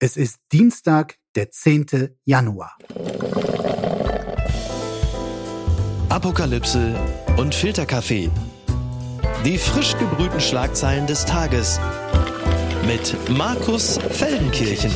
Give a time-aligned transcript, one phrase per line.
[0.00, 2.16] Es ist Dienstag, der 10.
[2.24, 2.78] Januar.
[6.08, 6.94] Apokalypse
[7.36, 8.30] und Filterkaffee.
[9.44, 11.80] Die frisch gebrühten Schlagzeilen des Tages
[12.86, 14.92] mit Markus Feldenkirchen.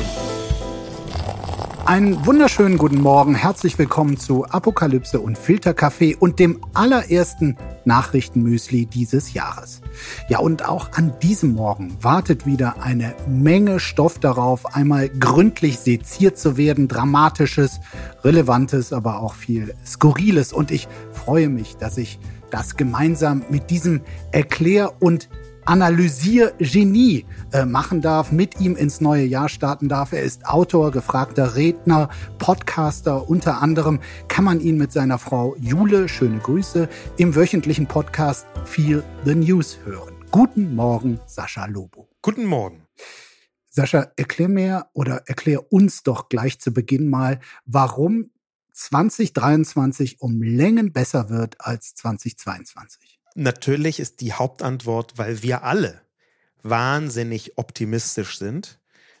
[1.85, 3.35] Einen wunderschönen guten Morgen.
[3.35, 9.81] Herzlich willkommen zu Apokalypse und Filterkaffee und dem allerersten Nachrichtenmüsli dieses Jahres.
[10.29, 16.37] Ja, und auch an diesem Morgen wartet wieder eine Menge Stoff darauf, einmal gründlich seziert
[16.37, 17.81] zu werden, dramatisches,
[18.23, 20.53] relevantes, aber auch viel skurriles.
[20.53, 22.17] Und ich freue mich, dass ich
[22.49, 23.99] das gemeinsam mit diesem
[24.31, 25.27] Erklär- und
[25.65, 30.11] Analysiergenie äh, machen darf, mit ihm ins neue Jahr starten darf.
[30.11, 33.29] Er ist Autor, gefragter Redner, Podcaster.
[33.29, 39.03] Unter anderem kann man ihn mit seiner Frau Jule, schöne Grüße, im wöchentlichen Podcast Feel
[39.25, 40.13] the News hören.
[40.31, 42.09] Guten Morgen, Sascha Lobo.
[42.21, 42.87] Guten Morgen.
[43.69, 48.31] Sascha, erklär mir oder erklär uns doch gleich zu Beginn mal, warum
[48.73, 53.12] 2023 um Längen besser wird als 2022.
[53.35, 56.01] Natürlich ist die Hauptantwort, weil wir alle
[56.61, 58.79] wahnsinnig optimistisch sind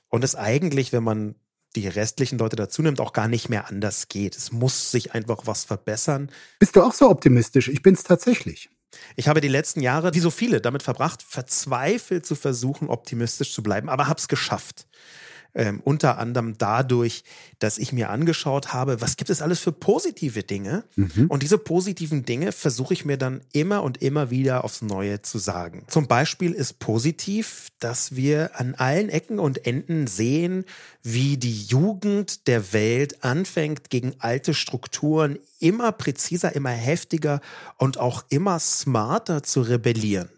[0.09, 1.35] und es eigentlich, wenn man
[1.75, 4.37] die restlichen Leute dazu nimmt, auch gar nicht mehr anders geht.
[4.37, 6.29] Es muss sich einfach was verbessern.
[6.59, 7.67] Bist du auch so optimistisch?
[7.67, 8.69] Ich bin es tatsächlich.
[9.15, 13.63] Ich habe die letzten Jahre, wie so viele, damit verbracht, verzweifelt zu versuchen, optimistisch zu
[13.63, 14.87] bleiben, aber habe es geschafft.
[15.55, 17.23] Ähm, unter anderem dadurch,
[17.59, 20.83] dass ich mir angeschaut habe, was gibt es alles für positive Dinge.
[20.95, 21.27] Mhm.
[21.27, 25.37] Und diese positiven Dinge versuche ich mir dann immer und immer wieder aufs Neue zu
[25.37, 25.85] sagen.
[25.87, 30.65] Zum Beispiel ist positiv, dass wir an allen Ecken und Enden sehen,
[31.03, 37.41] wie die Jugend der Welt anfängt, gegen alte Strukturen immer präziser, immer heftiger
[37.77, 40.29] und auch immer smarter zu rebellieren.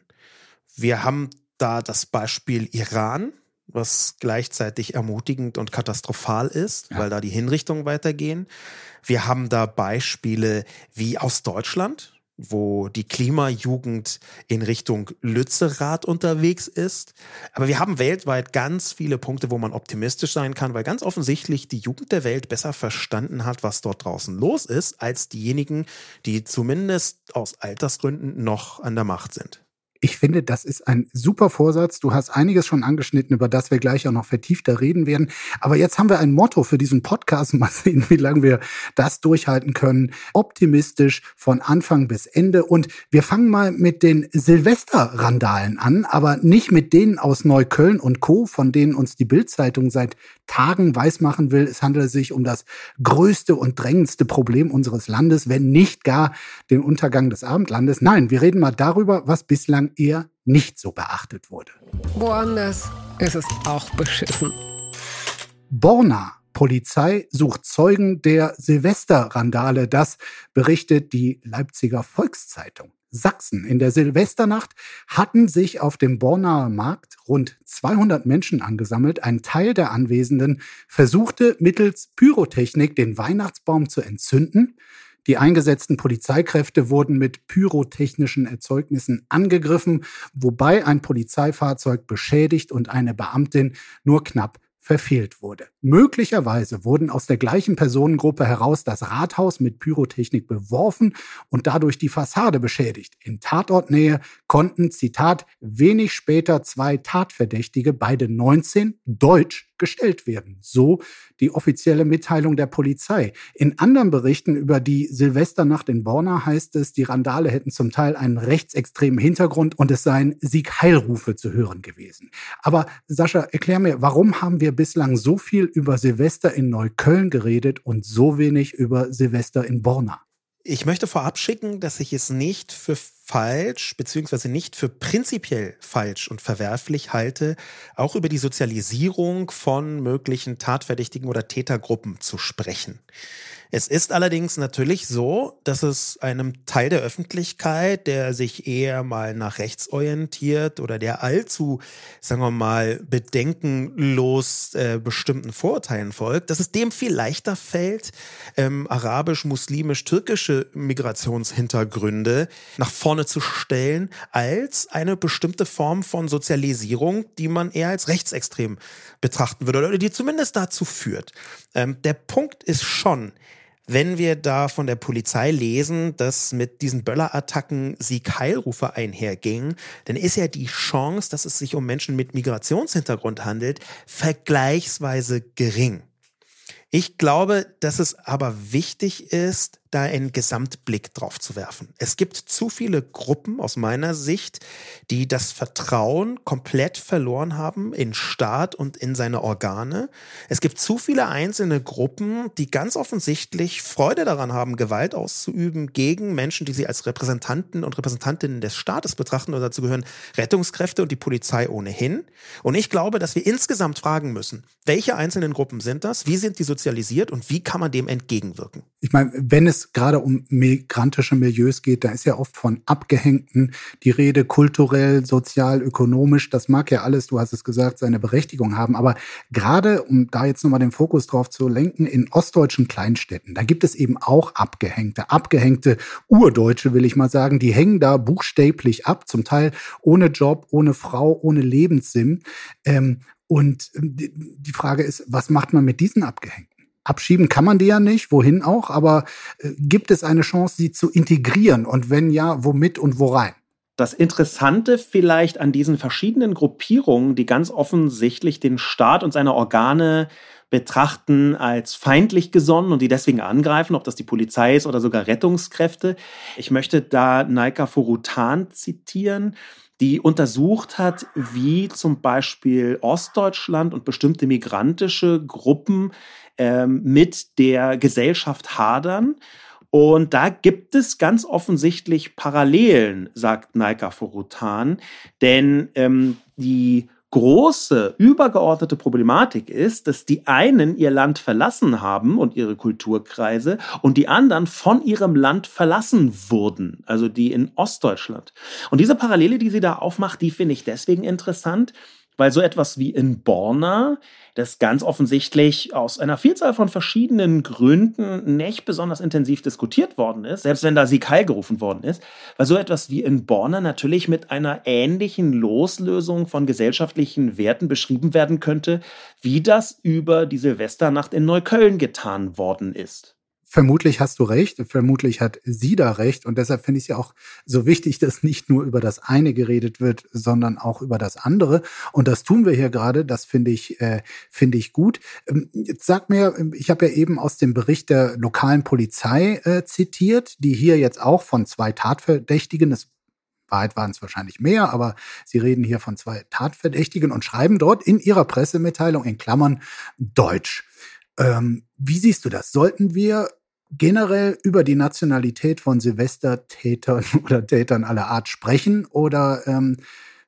[0.75, 3.31] Wir haben da das Beispiel Iran,
[3.75, 6.97] was gleichzeitig ermutigend und katastrophal ist, ja.
[6.97, 8.47] weil da die Hinrichtungen weitergehen.
[9.03, 17.13] Wir haben da Beispiele wie aus Deutschland, wo die Klimajugend in Richtung Lützerath unterwegs ist.
[17.53, 21.67] Aber wir haben weltweit ganz viele Punkte, wo man optimistisch sein kann, weil ganz offensichtlich
[21.67, 25.85] die Jugend der Welt besser verstanden hat, was dort draußen los ist, als diejenigen,
[26.25, 29.64] die zumindest aus Altersgründen noch an der Macht sind.
[30.01, 31.99] Ich finde, das ist ein super Vorsatz.
[31.99, 35.29] Du hast einiges schon angeschnitten, über das wir gleich auch noch vertiefter reden werden.
[35.61, 37.53] Aber jetzt haben wir ein Motto für diesen Podcast.
[37.53, 38.59] Mal sehen, wie lange wir
[38.95, 40.11] das durchhalten können.
[40.33, 42.65] Optimistisch von Anfang bis Ende.
[42.65, 48.19] Und wir fangen mal mit den Silvesterrandalen an, aber nicht mit denen aus Neukölln und
[48.19, 50.17] Co., von denen uns die Bildzeitung seit
[50.47, 51.63] Tagen weismachen will.
[51.63, 52.65] Es handelt sich um das
[53.03, 56.33] größte und drängendste Problem unseres Landes, wenn nicht gar
[56.69, 58.01] den Untergang des Abendlandes.
[58.01, 61.71] Nein, wir reden mal darüber, was bislang bislang eher nicht so beachtet wurde.
[62.15, 62.89] Woanders
[63.19, 64.51] ist es auch beschissen.
[65.69, 69.87] Borna Polizei sucht Zeugen der Silvesterrandale.
[69.87, 70.17] Das
[70.53, 72.91] berichtet die Leipziger Volkszeitung.
[73.11, 73.65] Sachsen.
[73.65, 74.71] In der Silvesternacht
[75.07, 79.23] hatten sich auf dem Bornaer Markt rund 200 Menschen angesammelt.
[79.23, 84.77] Ein Teil der Anwesenden versuchte mittels Pyrotechnik den Weihnachtsbaum zu entzünden.
[85.27, 93.73] Die eingesetzten Polizeikräfte wurden mit pyrotechnischen Erzeugnissen angegriffen, wobei ein Polizeifahrzeug beschädigt und eine Beamtin
[94.03, 95.65] nur knapp verfehlt wurde.
[95.81, 101.15] Möglicherweise wurden aus der gleichen Personengruppe heraus das Rathaus mit Pyrotechnik beworfen
[101.49, 103.15] und dadurch die Fassade beschädigt.
[103.19, 110.57] In Tatortnähe konnten, Zitat, wenig später zwei Tatverdächtige, beide 19, deutsch gestellt werden.
[110.61, 111.01] So
[111.39, 113.33] die offizielle Mitteilung der Polizei.
[113.53, 118.15] In anderen Berichten über die Silvesternacht in Borna heißt es, die Randale hätten zum Teil
[118.15, 122.29] einen rechtsextremen Hintergrund und es seien Siegheilrufe zu hören gewesen.
[122.61, 127.85] Aber Sascha, erklär mir, warum haben wir bislang so viel über Silvester in Neukölln geredet
[127.85, 130.21] und so wenig über Silvester in Borna?
[130.63, 132.95] Ich möchte vorab schicken, dass ich es nicht für
[133.25, 137.55] falsch, beziehungsweise nicht für prinzipiell falsch und verwerflich halte,
[137.95, 142.99] auch über die Sozialisierung von möglichen Tatverdächtigen oder Tätergruppen zu sprechen.
[143.71, 149.33] Es ist allerdings natürlich so, dass es einem Teil der Öffentlichkeit, der sich eher mal
[149.33, 151.79] nach rechts orientiert oder der allzu,
[152.21, 158.11] sagen wir mal, bedenkenlos äh, bestimmten Vorurteilen folgt, dass es dem viel leichter fällt,
[158.55, 162.47] ähm, arabisch, muslimisch, türkische Migrationshintergründe
[162.77, 168.77] nach vorne zu stellen, als eine bestimmte Form von Sozialisierung, die man eher als rechtsextrem
[169.21, 171.31] betrachten würde oder die zumindest dazu führt.
[171.73, 173.31] Ähm, der Punkt ist schon,
[173.87, 179.75] wenn wir da von der Polizei lesen, dass mit diesen Böllerattacken Sieg-Heilrufe einhergingen,
[180.05, 186.01] dann ist ja die Chance, dass es sich um Menschen mit Migrationshintergrund handelt, vergleichsweise gering.
[186.89, 191.89] Ich glaube, dass es aber wichtig ist, da einen Gesamtblick drauf zu werfen.
[191.97, 194.59] Es gibt zu viele Gruppen aus meiner Sicht,
[195.09, 200.09] die das Vertrauen komplett verloren haben in Staat und in seine Organe.
[200.49, 206.33] Es gibt zu viele einzelne Gruppen, die ganz offensichtlich Freude daran haben, Gewalt auszuüben gegen
[206.33, 209.53] Menschen, die sie als Repräsentanten und Repräsentantinnen des Staates betrachten.
[209.53, 210.05] Und dazu gehören
[210.37, 212.25] Rettungskräfte und die Polizei ohnehin.
[212.63, 216.27] Und ich glaube, dass wir insgesamt fragen müssen, welche einzelnen Gruppen sind das?
[216.27, 218.83] Wie sind die sozialisiert und wie kann man dem entgegenwirken?
[218.99, 223.73] Ich meine, wenn es gerade um migrantische Milieus geht, da ist ja oft von Abgehängten
[224.03, 226.49] die Rede, kulturell, sozial, ökonomisch.
[226.49, 228.95] Das mag ja alles, du hast es gesagt, seine Berechtigung haben.
[228.95, 229.15] Aber
[229.51, 233.83] gerade, um da jetzt nochmal den Fokus drauf zu lenken, in ostdeutschen Kleinstädten, da gibt
[233.83, 239.27] es eben auch Abgehängte, abgehängte Urdeutsche, will ich mal sagen, die hängen da buchstäblich ab,
[239.27, 242.43] zum Teil ohne Job, ohne Frau, ohne Lebenssinn.
[242.83, 246.74] Ähm, und ähm, die Frage ist, was macht man mit diesen Abgehängten?
[247.05, 249.23] Abschieben kann man die ja nicht, wohin auch, aber
[249.59, 251.85] äh, gibt es eine Chance, sie zu integrieren?
[251.85, 253.53] Und wenn ja, womit und worein?
[253.95, 260.27] Das Interessante vielleicht an diesen verschiedenen Gruppierungen, die ganz offensichtlich den Staat und seine Organe
[260.69, 265.27] betrachten als feindlich gesonnen und die deswegen angreifen, ob das die Polizei ist oder sogar
[265.27, 266.17] Rettungskräfte.
[266.57, 269.55] Ich möchte da Naika Furutan zitieren,
[270.01, 276.11] die untersucht hat, wie zum Beispiel Ostdeutschland und bestimmte migrantische Gruppen
[276.57, 279.35] ähm, mit der Gesellschaft hadern.
[279.89, 284.97] Und da gibt es ganz offensichtlich Parallelen, sagt Naika Forutan,
[285.41, 292.55] denn ähm, die große, übergeordnete Problematik ist, dass die einen ihr Land verlassen haben und
[292.55, 298.53] ihre Kulturkreise und die anderen von ihrem Land verlassen wurden, also die in Ostdeutschland.
[298.89, 301.91] Und diese Parallele, die sie da aufmacht, die finde ich deswegen interessant,
[302.37, 304.17] weil so etwas wie in Borna,
[304.55, 310.63] das ganz offensichtlich aus einer Vielzahl von verschiedenen Gründen nicht besonders intensiv diskutiert worden ist,
[310.63, 312.23] selbst wenn da Sieg Heil gerufen worden ist,
[312.57, 318.33] weil so etwas wie in Borna natürlich mit einer ähnlichen Loslösung von gesellschaftlichen Werten beschrieben
[318.33, 319.01] werden könnte,
[319.41, 323.34] wie das über die Silvesternacht in Neukölln getan worden ist.
[323.67, 327.17] Vermutlich hast du recht, vermutlich hat sie da recht und deshalb finde ich es ja
[327.17, 327.33] auch
[327.65, 331.81] so wichtig, dass nicht nur über das eine geredet wird, sondern auch über das andere
[332.13, 334.21] und das tun wir hier gerade, das finde ich äh,
[334.51, 335.19] finde ich gut.
[335.47, 339.83] Ähm, jetzt sag mir, ich habe ja eben aus dem Bericht der lokalen Polizei äh,
[339.83, 343.09] zitiert, die hier jetzt auch von zwei Tatverdächtigen, es
[343.67, 348.03] Wahrheit waren es wahrscheinlich mehr, aber sie reden hier von zwei Tatverdächtigen und schreiben dort
[348.03, 349.81] in ihrer Pressemitteilung in Klammern
[350.17, 350.87] Deutsch.
[351.37, 352.71] Ähm, wie siehst du das?
[352.71, 353.49] Sollten wir
[353.91, 359.97] generell über die Nationalität von Silvestertätern oder Tätern aller Art sprechen oder ähm,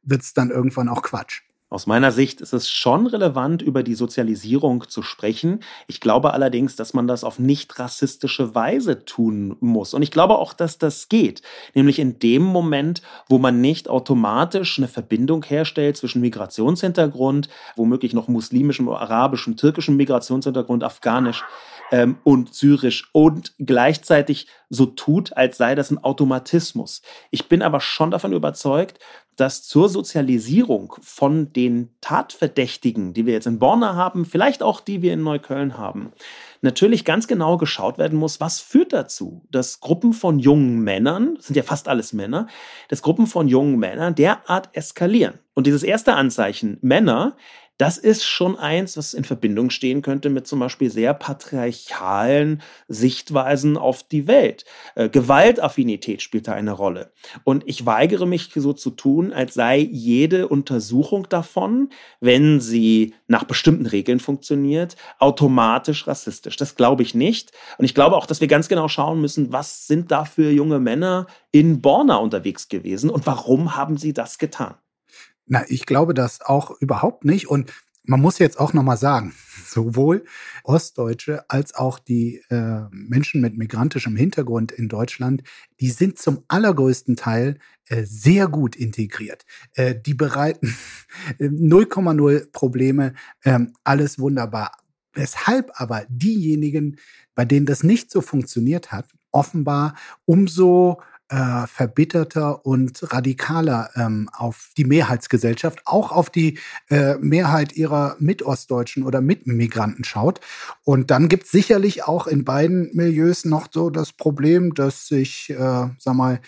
[0.04, 1.42] wird es dann irgendwann auch Quatsch?
[1.69, 5.60] Aus meiner Sicht ist es schon relevant, über die Sozialisierung zu sprechen.
[5.88, 9.94] Ich glaube allerdings, dass man das auf nicht rassistische Weise tun muss.
[9.94, 11.42] Und ich glaube auch, dass das geht.
[11.74, 18.30] Nämlich in dem Moment, wo man nicht automatisch eine Verbindung herstellt zwischen Migrationshintergrund, womöglich noch
[18.30, 21.44] muslimischem, arabischem, türkischem Migrationshintergrund, afghanisch,
[21.92, 27.02] ähm, und Syrisch und gleichzeitig so tut, als sei das ein Automatismus.
[27.31, 29.00] Ich bin aber schon davon überzeugt,
[29.38, 35.01] dass zur Sozialisierung von den Tatverdächtigen, die wir jetzt in Borna haben, vielleicht auch die
[35.01, 36.12] wir in Neukölln haben,
[36.62, 41.46] natürlich ganz genau geschaut werden muss, was führt dazu, dass Gruppen von jungen Männern, das
[41.48, 42.48] sind ja fast alles Männer,
[42.89, 45.36] dass Gruppen von jungen Männern derart eskalieren.
[45.53, 47.38] Und dieses erste Anzeichen, Männer,
[47.77, 53.77] das ist schon eins, was in Verbindung stehen könnte mit zum Beispiel sehr patriarchalen Sichtweisen
[53.77, 54.65] auf die Welt.
[54.96, 57.12] Äh, Gewaltaffinität spielt da eine Rolle.
[57.43, 63.43] Und ich weigere mich so zu tun, als sei jede Untersuchung davon, wenn sie nach
[63.43, 66.55] bestimmten Regeln funktioniert, automatisch rassistisch.
[66.55, 67.51] Das glaube ich nicht.
[67.77, 70.79] Und ich glaube auch, dass wir ganz genau schauen müssen, was sind da für junge
[70.79, 74.75] Männer in Borna unterwegs gewesen und warum haben sie das getan?
[75.48, 77.48] Na, ich glaube das auch überhaupt nicht.
[77.48, 77.72] Und
[78.04, 79.34] man muss jetzt auch nochmal sagen,
[79.66, 80.25] sowohl
[80.63, 85.44] Ostdeutsche als auch die äh, Menschen mit migrantischem Hintergrund in Deutschland,
[85.80, 89.46] die sind zum allergrößten Teil äh, sehr gut integriert.
[89.74, 90.75] Äh, die bereiten
[91.39, 93.13] 0,0 Probleme,
[93.44, 94.72] ähm, alles wunderbar.
[95.13, 96.98] Weshalb aber diejenigen,
[97.36, 104.69] bei denen das nicht so funktioniert hat, offenbar umso äh, verbitterter und radikaler ähm, auf
[104.77, 106.57] die Mehrheitsgesellschaft, auch auf die
[106.89, 110.39] äh, Mehrheit ihrer Mitostdeutschen oder Mitmigranten schaut.
[110.84, 115.50] Und dann gibt es sicherlich auch in beiden Milieus noch so das Problem, dass sich,
[115.50, 116.39] äh, sag mal,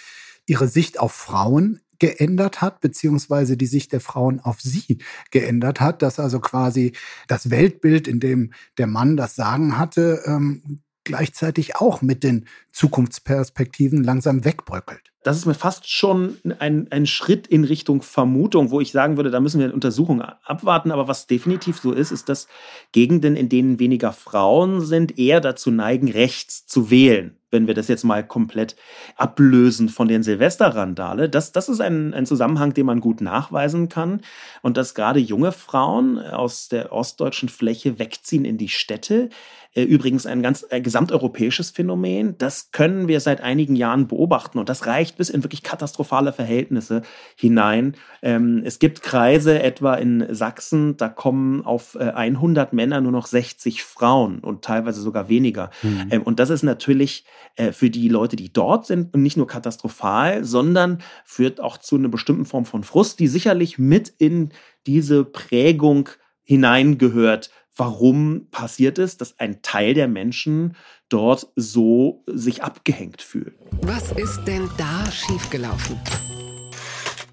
[0.46, 5.00] ihre Sicht auf Frauen geändert hat, beziehungsweise die Sicht der Frauen auf sie
[5.32, 6.94] geändert hat, dass also quasi
[7.28, 14.04] das Weltbild, in dem der Mann das Sagen hatte, ähm, gleichzeitig auch mit den Zukunftsperspektiven
[14.04, 15.12] langsam wegbröckelt.
[15.30, 19.30] Das ist mir fast schon ein, ein Schritt in Richtung Vermutung, wo ich sagen würde,
[19.30, 20.92] da müssen wir eine Untersuchung abwarten.
[20.92, 22.48] Aber was definitiv so ist, ist, dass
[22.94, 27.88] Gegenden, in denen weniger Frauen sind, eher dazu neigen, rechts zu wählen wenn wir das
[27.88, 28.76] jetzt mal komplett
[29.16, 34.22] ablösen von den Silvesterrandale, das, das ist ein, ein Zusammenhang, den man gut nachweisen kann.
[34.62, 39.30] Und dass gerade junge Frauen aus der ostdeutschen Fläche wegziehen in die Städte,
[39.76, 42.38] äh, übrigens ein ganz ein gesamteuropäisches Phänomen.
[42.38, 47.04] Das können wir seit einigen Jahren beobachten und das reicht bis in wirklich katastrophale Verhältnisse
[47.36, 47.96] hinein.
[48.22, 53.28] Ähm, es gibt Kreise etwa in Sachsen, da kommen auf 100 äh, Männer nur noch
[53.28, 55.70] 60 Frauen und teilweise sogar weniger.
[55.84, 56.08] Mhm.
[56.10, 60.44] Ähm, und das ist natürlich äh, für die Leute, die dort sind, nicht nur katastrophal,
[60.46, 64.50] sondern führt auch zu einer bestimmten Form von Frust, die sicherlich mit in
[64.88, 66.10] diese Prägung
[66.44, 70.76] hineingehört, warum passiert es, dass ein Teil der Menschen
[71.08, 73.56] dort so sich abgehängt fühlt.
[73.82, 75.98] Was ist denn da schiefgelaufen?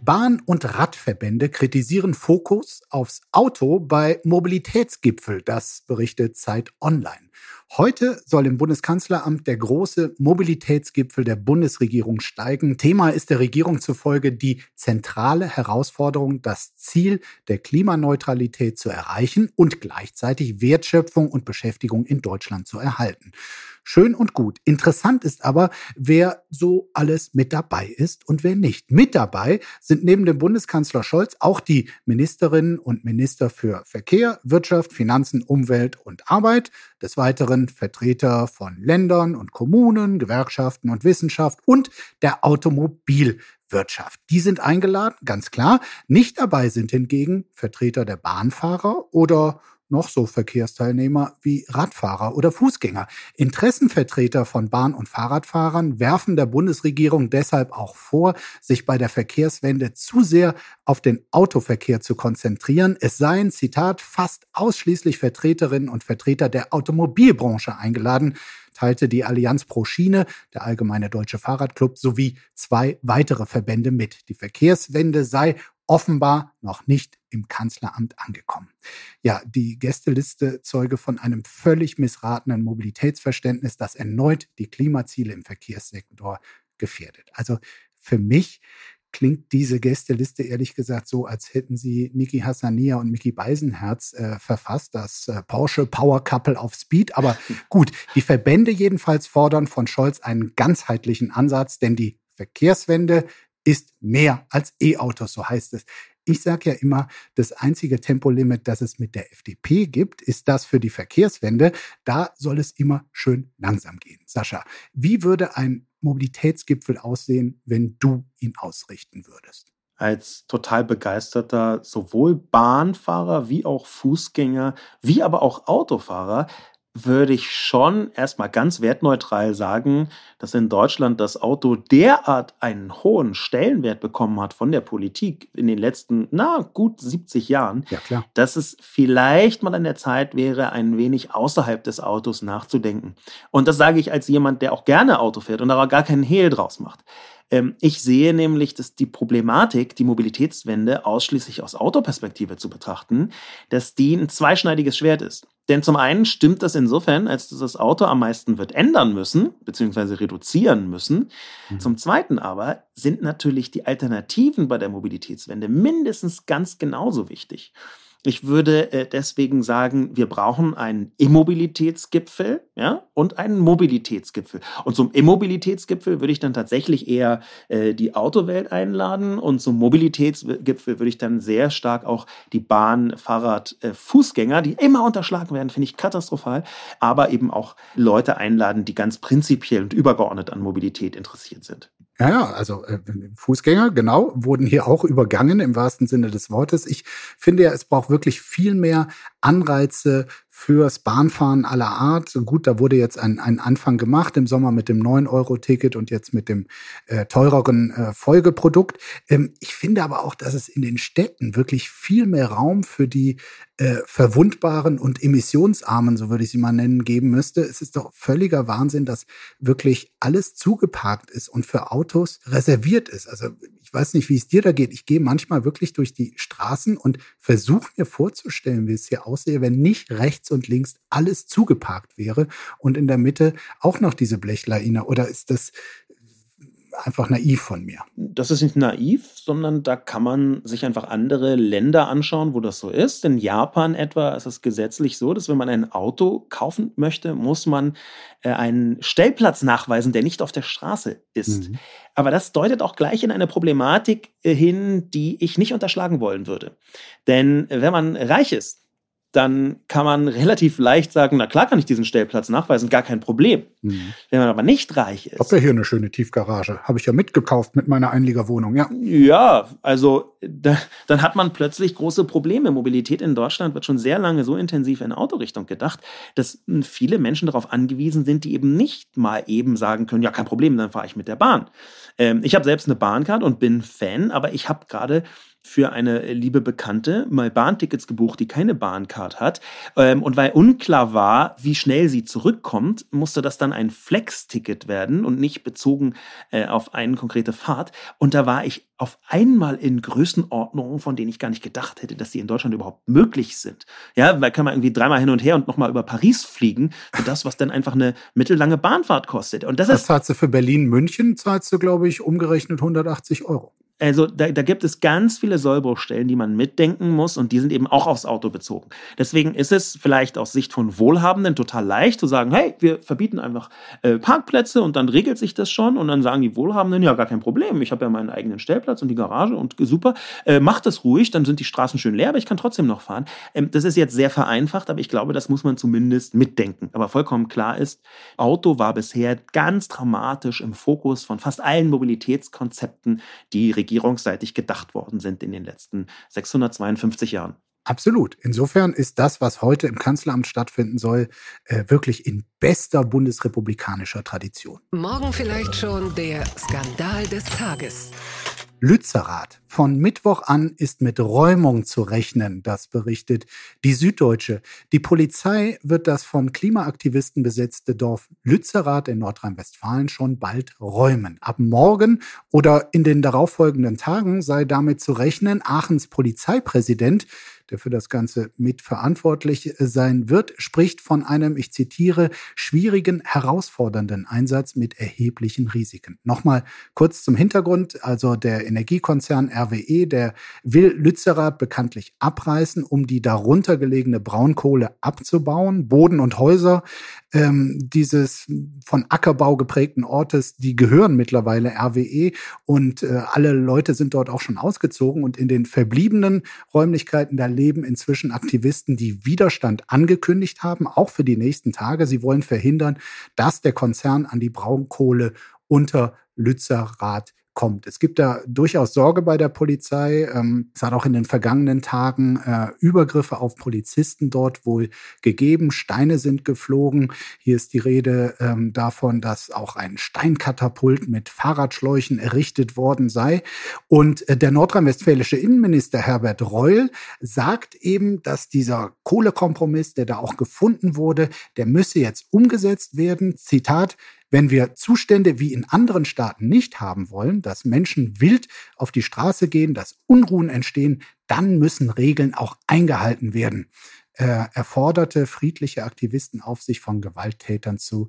[0.03, 7.29] Bahn- und Radverbände kritisieren Fokus aufs Auto bei Mobilitätsgipfel, das berichtet Zeit Online.
[7.73, 12.79] Heute soll im Bundeskanzleramt der große Mobilitätsgipfel der Bundesregierung steigen.
[12.79, 19.81] Thema ist der Regierung zufolge die zentrale Herausforderung, das Ziel der Klimaneutralität zu erreichen und
[19.81, 23.33] gleichzeitig Wertschöpfung und Beschäftigung in Deutschland zu erhalten.
[23.89, 24.59] Schön und gut.
[24.65, 28.91] Interessant ist aber, wer so alles mit dabei ist und wer nicht.
[28.91, 34.93] Mit dabei sind neben dem Bundeskanzler Scholz auch die Ministerinnen und Minister für Verkehr, Wirtschaft,
[34.93, 36.73] Finanzen, Umwelt und Arbeit.
[37.01, 41.91] Des Weiteren Vertreter von Ländern und Kommunen, Gewerkschaften und Wissenschaft und
[42.23, 44.21] der Automobilwirtschaft.
[44.31, 45.81] Die sind eingeladen, ganz klar.
[46.07, 53.07] Nicht dabei sind hingegen Vertreter der Bahnfahrer oder noch so Verkehrsteilnehmer wie Radfahrer oder Fußgänger.
[53.35, 59.93] Interessenvertreter von Bahn- und Fahrradfahrern werfen der Bundesregierung deshalb auch vor, sich bei der Verkehrswende
[59.95, 62.97] zu sehr auf den Autoverkehr zu konzentrieren.
[63.01, 68.35] Es seien, Zitat, fast ausschließlich Vertreterinnen und Vertreter der Automobilbranche eingeladen,
[68.77, 74.29] teilte die Allianz Pro Schiene, der Allgemeine Deutsche Fahrradclub sowie zwei weitere Verbände mit.
[74.29, 78.71] Die Verkehrswende sei offenbar noch nicht im Kanzleramt angekommen.
[79.23, 86.41] Ja, die Gästeliste zeuge von einem völlig missratenen Mobilitätsverständnis, das erneut die Klimaziele im Verkehrssektor
[86.79, 87.31] gefährdet.
[87.35, 87.59] Also
[87.95, 88.61] für mich
[89.13, 94.39] klingt diese Gästeliste ehrlich gesagt so, als hätten sie Niki Hassania und Mickey Beisenherz äh,
[94.39, 97.17] verfasst, das äh, Porsche Power Couple auf Speed.
[97.17, 97.39] Aber
[97.71, 103.27] gut, die Verbände jedenfalls fordern von Scholz einen ganzheitlichen Ansatz, denn die Verkehrswende
[103.67, 105.85] ist mehr als E-Autos, so heißt es.
[106.25, 110.65] Ich sage ja immer, das einzige Tempolimit, das es mit der FDP gibt, ist das
[110.65, 111.73] für die Verkehrswende.
[112.05, 114.21] Da soll es immer schön langsam gehen.
[114.27, 119.73] Sascha, wie würde ein Mobilitätsgipfel aussehen, wenn du ihn ausrichten würdest?
[119.99, 126.49] als total begeisterter sowohl Bahnfahrer wie auch Fußgänger, wie aber auch Autofahrer
[127.05, 133.35] würde ich schon erstmal ganz wertneutral sagen, dass in Deutschland das Auto derart einen hohen
[133.35, 138.25] Stellenwert bekommen hat von der Politik in den letzten, na, gut 70 Jahren, ja, klar.
[138.35, 143.15] dass es vielleicht mal an der Zeit wäre, ein wenig außerhalb des Autos nachzudenken.
[143.51, 146.23] Und das sage ich als jemand, der auch gerne Auto fährt und da gar keinen
[146.23, 147.05] Hehl draus macht.
[147.51, 153.31] Ähm, ich sehe nämlich, dass die Problematik, die Mobilitätswende ausschließlich aus Autoperspektive zu betrachten,
[153.69, 155.47] dass die ein zweischneidiges Schwert ist.
[155.69, 159.55] Denn zum einen stimmt das insofern, als dass das Auto am meisten wird ändern müssen,
[159.65, 161.31] beziehungsweise reduzieren müssen.
[161.71, 161.81] Mhm.
[161.81, 167.73] Zum zweiten aber sind natürlich die Alternativen bei der Mobilitätswende mindestens ganz genauso wichtig.
[168.27, 174.61] Ich würde äh, deswegen sagen, wir brauchen einen Immobilitätsgipfel ja, und einen Mobilitätsgipfel.
[174.85, 180.99] Und zum Immobilitätsgipfel würde ich dann tatsächlich eher äh, die Autowelt einladen und zum Mobilitätsgipfel
[180.99, 185.71] würde ich dann sehr stark auch die Bahn, Fahrrad, äh, Fußgänger, die immer unterschlagen werden,
[185.71, 186.65] finde ich katastrophal,
[186.99, 191.91] aber eben auch Leute einladen, die ganz prinzipiell und übergeordnet an Mobilität interessiert sind.
[192.19, 192.99] Ja, ja, also äh,
[193.35, 196.87] Fußgänger, genau, wurden hier auch übergangen im wahrsten Sinne des Wortes.
[196.87, 197.05] Ich
[197.37, 199.09] finde ja, es braucht wirklich viel mehr
[199.43, 200.27] Anreize
[200.59, 202.33] fürs Bahnfahren aller Art.
[202.47, 206.33] Gut, da wurde jetzt ein, ein Anfang gemacht im Sommer mit dem 9-Euro-Ticket und jetzt
[206.33, 206.67] mit dem
[207.09, 208.99] äh, teureren äh, Folgeprodukt.
[209.29, 213.07] Ähm, ich finde aber auch, dass es in den Städten wirklich viel mehr Raum für
[213.07, 213.37] die
[213.77, 217.61] äh, verwundbaren und emissionsarmen, so würde ich sie mal nennen, geben müsste.
[217.61, 219.27] Es ist doch völliger Wahnsinn, dass
[219.59, 223.29] wirklich alles zugeparkt ist und für Autos reserviert ist.
[223.29, 223.51] Also
[223.87, 224.93] ich weiß nicht, wie es dir da geht.
[224.93, 229.61] Ich gehe manchmal wirklich durch die Straßen und versuche mir vorzustellen, wie es hier aussehe,
[229.61, 232.49] wenn nicht rechts und links alles zugeparkt wäre
[232.81, 235.05] und in der Mitte auch noch diese Blechlaine.
[235.05, 235.71] Oder ist das
[237.05, 238.01] einfach naiv von mir.
[238.17, 242.79] Das ist nicht naiv, sondern da kann man sich einfach andere Länder anschauen, wo das
[242.79, 243.25] so ist.
[243.25, 247.67] In Japan etwa ist es gesetzlich so, dass wenn man ein Auto kaufen möchte, muss
[247.67, 247.97] man
[248.43, 251.71] äh, einen Stellplatz nachweisen, der nicht auf der Straße ist.
[251.71, 251.79] Mhm.
[252.15, 256.47] Aber das deutet auch gleich in eine Problematik äh, hin, die ich nicht unterschlagen wollen
[256.47, 256.77] würde.
[257.27, 258.86] Denn wenn man reich ist,
[259.37, 263.21] dann kann man relativ leicht sagen, na klar kann ich diesen Stellplatz nachweisen, gar kein
[263.21, 263.65] Problem.
[263.83, 264.15] Mhm.
[264.31, 265.35] Wenn man aber nicht reich ist.
[265.35, 266.79] Ich habe ja hier eine schöne Tiefgarage.
[266.83, 268.89] Habe ich ja mitgekauft mit meiner Einliegerwohnung, ja.
[269.03, 272.71] Ja, also da, dann hat man plötzlich große Probleme.
[272.71, 276.01] Mobilität in Deutschland wird schon sehr lange so intensiv in Autorichtung gedacht,
[276.35, 280.47] dass viele Menschen darauf angewiesen sind, die eben nicht mal eben sagen können, ja, kein
[280.47, 281.67] Problem, dann fahre ich mit der Bahn.
[282.17, 285.25] Ähm, ich habe selbst eine Bahncard und bin Fan, aber ich habe gerade
[285.67, 289.61] für eine liebe Bekannte mal Bahntickets gebucht, die keine Bahncard hat.
[289.97, 295.25] Ähm, und weil unklar war, wie schnell sie zurückkommt, musste das dann ein Flex-Ticket werden
[295.25, 296.15] und nicht bezogen
[296.51, 297.93] äh, auf eine konkrete Fahrt.
[298.19, 302.17] Und da war ich auf einmal in Größenordnungen, von denen ich gar nicht gedacht hätte,
[302.17, 303.85] dass sie in Deutschland überhaupt möglich sind.
[304.15, 307.23] Ja, da kann man irgendwie dreimal hin und her und nochmal über Paris fliegen für
[307.23, 309.65] das, was dann einfach eine mittellange Bahnfahrt kostet.
[309.65, 310.07] Und das, das ist.
[310.07, 313.75] Zahlst du für Berlin, München, zahlst du, glaube ich, umgerechnet 180 Euro.
[313.99, 317.73] Also da, da gibt es ganz viele Sollbruchstellen, die man mitdenken muss und die sind
[317.73, 318.91] eben auch aufs Auto bezogen.
[319.19, 323.39] Deswegen ist es vielleicht aus Sicht von Wohlhabenden total leicht zu sagen, hey, wir verbieten
[323.39, 323.71] einfach
[324.03, 327.25] äh, Parkplätze und dann regelt sich das schon und dann sagen die Wohlhabenden, ja, gar
[327.25, 330.13] kein Problem, ich habe ja meinen eigenen Stellplatz und die Garage und super,
[330.45, 333.01] äh, macht das ruhig, dann sind die Straßen schön leer, aber ich kann trotzdem noch
[333.01, 333.25] fahren.
[333.55, 336.91] Ähm, das ist jetzt sehr vereinfacht, aber ich glaube, das muss man zumindest mitdenken.
[336.93, 338.03] Aber vollkommen klar ist,
[338.37, 343.23] Auto war bisher ganz dramatisch im Fokus von fast allen Mobilitätskonzepten,
[343.55, 347.57] die regierungsseitig gedacht worden sind in den letzten 652 Jahren.
[347.85, 348.37] Absolut.
[348.41, 351.29] Insofern ist das, was heute im Kanzleramt stattfinden soll,
[351.67, 354.81] äh, wirklich in bester bundesrepublikanischer Tradition.
[354.91, 358.11] Morgen vielleicht schon der Skandal des Tages.
[358.81, 359.63] Lützerath.
[359.67, 363.47] Von Mittwoch an ist mit Räumung zu rechnen, das berichtet
[363.85, 364.61] die Süddeutsche.
[364.93, 371.39] Die Polizei wird das von Klimaaktivisten besetzte Dorf Lützerath in Nordrhein-Westfalen schon bald räumen.
[371.41, 377.27] Ab morgen oder in den darauffolgenden Tagen sei damit zu rechnen, Aachens Polizeipräsident
[377.71, 384.77] der für das Ganze mitverantwortlich sein wird, spricht von einem, ich zitiere, schwierigen, herausfordernden Einsatz
[384.77, 386.19] mit erheblichen Risiken.
[386.25, 388.05] Nochmal kurz zum Hintergrund.
[388.05, 395.89] Also der Energiekonzern RWE, der will Lützerath bekanntlich abreißen, um die darunter gelegene Braunkohle abzubauen.
[395.89, 396.83] Boden und Häuser
[397.33, 398.47] ähm, dieses
[398.85, 402.33] von Ackerbau geprägten Ortes, die gehören mittlerweile RWE
[402.65, 407.47] und äh, alle Leute sind dort auch schon ausgezogen und in den verbliebenen Räumlichkeiten, da
[407.57, 412.07] leben inzwischen Aktivisten, die Widerstand angekündigt haben, auch für die nächsten Tage.
[412.07, 412.99] Sie wollen verhindern,
[413.35, 415.33] dass der Konzern an die Braunkohle
[415.67, 417.87] unter Lützerath kommt.
[417.87, 420.29] Es gibt da durchaus Sorge bei der Polizei.
[420.33, 424.91] Ähm, es hat auch in den vergangenen Tagen äh, Übergriffe auf Polizisten dort wohl
[425.23, 425.73] gegeben.
[425.73, 427.13] Steine sind geflogen.
[427.41, 433.43] Hier ist die Rede ähm, davon, dass auch ein Steinkatapult mit Fahrradschläuchen errichtet worden sei.
[433.89, 436.91] Und äh, der nordrhein-westfälische Innenminister Herbert Reul
[437.21, 443.39] sagt eben, dass dieser Kohlekompromiss, der da auch gefunden wurde, der müsse jetzt umgesetzt werden.
[443.39, 443.97] Zitat,
[444.31, 449.03] wenn wir Zustände wie in anderen Staaten nicht haben wollen, dass Menschen wild auf die
[449.03, 453.71] Straße gehen, dass Unruhen entstehen, dann müssen Regeln auch eingehalten werden.
[454.15, 458.09] Er forderte friedliche Aktivisten auf, sich von Gewalttätern zu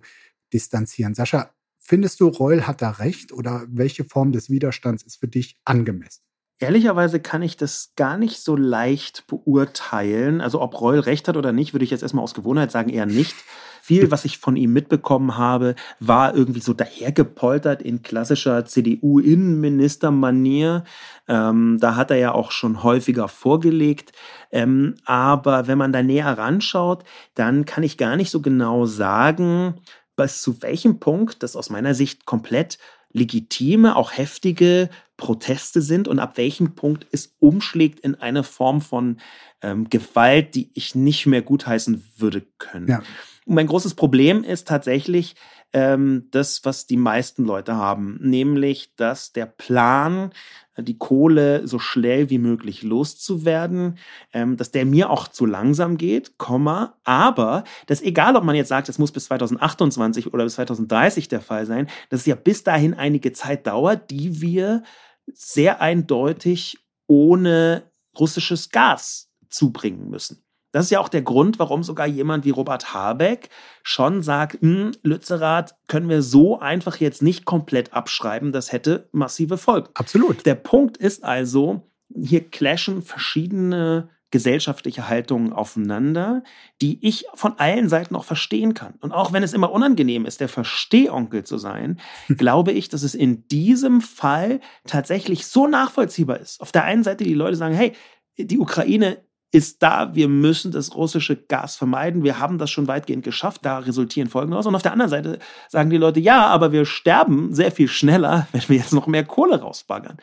[0.53, 1.13] distanzieren.
[1.13, 5.59] Sascha, findest du, Reul hat da recht oder welche Form des Widerstands ist für dich
[5.65, 6.26] angemessen?
[6.59, 10.41] Ehrlicherweise kann ich das gar nicht so leicht beurteilen.
[10.41, 13.05] Also ob Reul recht hat oder nicht, würde ich jetzt erstmal aus Gewohnheit sagen, eher
[13.05, 13.35] nicht.
[13.83, 20.83] Viel, was ich von ihm mitbekommen habe, war irgendwie so dahergepoltert in klassischer CDU-Innenminister-Manier.
[21.27, 24.13] Ähm, da hat er ja auch schon häufiger vorgelegt.
[24.51, 27.03] Ähm, aber wenn man da näher ranschaut,
[27.35, 29.75] dann kann ich gar nicht so genau sagen,
[30.15, 32.79] bis zu welchem Punkt das aus meiner Sicht komplett
[33.13, 39.19] legitime, auch heftige Proteste sind und ab welchem Punkt es umschlägt in eine Form von
[39.61, 42.87] ähm, Gewalt, die ich nicht mehr gutheißen würde können.
[42.87, 43.01] Ja.
[43.45, 45.35] Und mein großes Problem ist tatsächlich
[45.73, 50.31] ähm, das, was die meisten Leute haben, nämlich, dass der Plan,
[50.77, 53.97] die Kohle so schnell wie möglich loszuwerden,
[54.31, 58.69] ähm, dass der mir auch zu langsam geht, Komma, aber dass egal, ob man jetzt
[58.69, 62.63] sagt, es muss bis 2028 oder bis 2030 der Fall sein, dass es ja bis
[62.63, 64.83] dahin einige Zeit dauert, die wir
[65.33, 70.43] sehr eindeutig ohne russisches Gas zubringen müssen.
[70.71, 73.49] Das ist ja auch der Grund, warum sogar jemand wie Robert Habeck
[73.83, 79.57] schon sagt, hm, Lützerath können wir so einfach jetzt nicht komplett abschreiben, das hätte massive
[79.57, 79.89] Folgen.
[79.93, 80.45] Absolut.
[80.45, 86.43] Der Punkt ist also, hier clashen verschiedene gesellschaftliche Haltungen aufeinander,
[86.81, 88.95] die ich von allen Seiten auch verstehen kann.
[88.99, 93.15] Und auch wenn es immer unangenehm ist, der Verstehonkel zu sein, glaube ich, dass es
[93.15, 96.61] in diesem Fall tatsächlich so nachvollziehbar ist.
[96.61, 97.93] Auf der einen Seite die Leute sagen, hey,
[98.37, 99.17] die Ukraine
[99.51, 103.79] ist da, wir müssen das russische Gas vermeiden, wir haben das schon weitgehend geschafft, da
[103.79, 104.65] resultieren Folgen daraus.
[104.65, 108.47] Und auf der anderen Seite sagen die Leute, ja, aber wir sterben sehr viel schneller,
[108.51, 110.17] wenn wir jetzt noch mehr Kohle rausbaggern.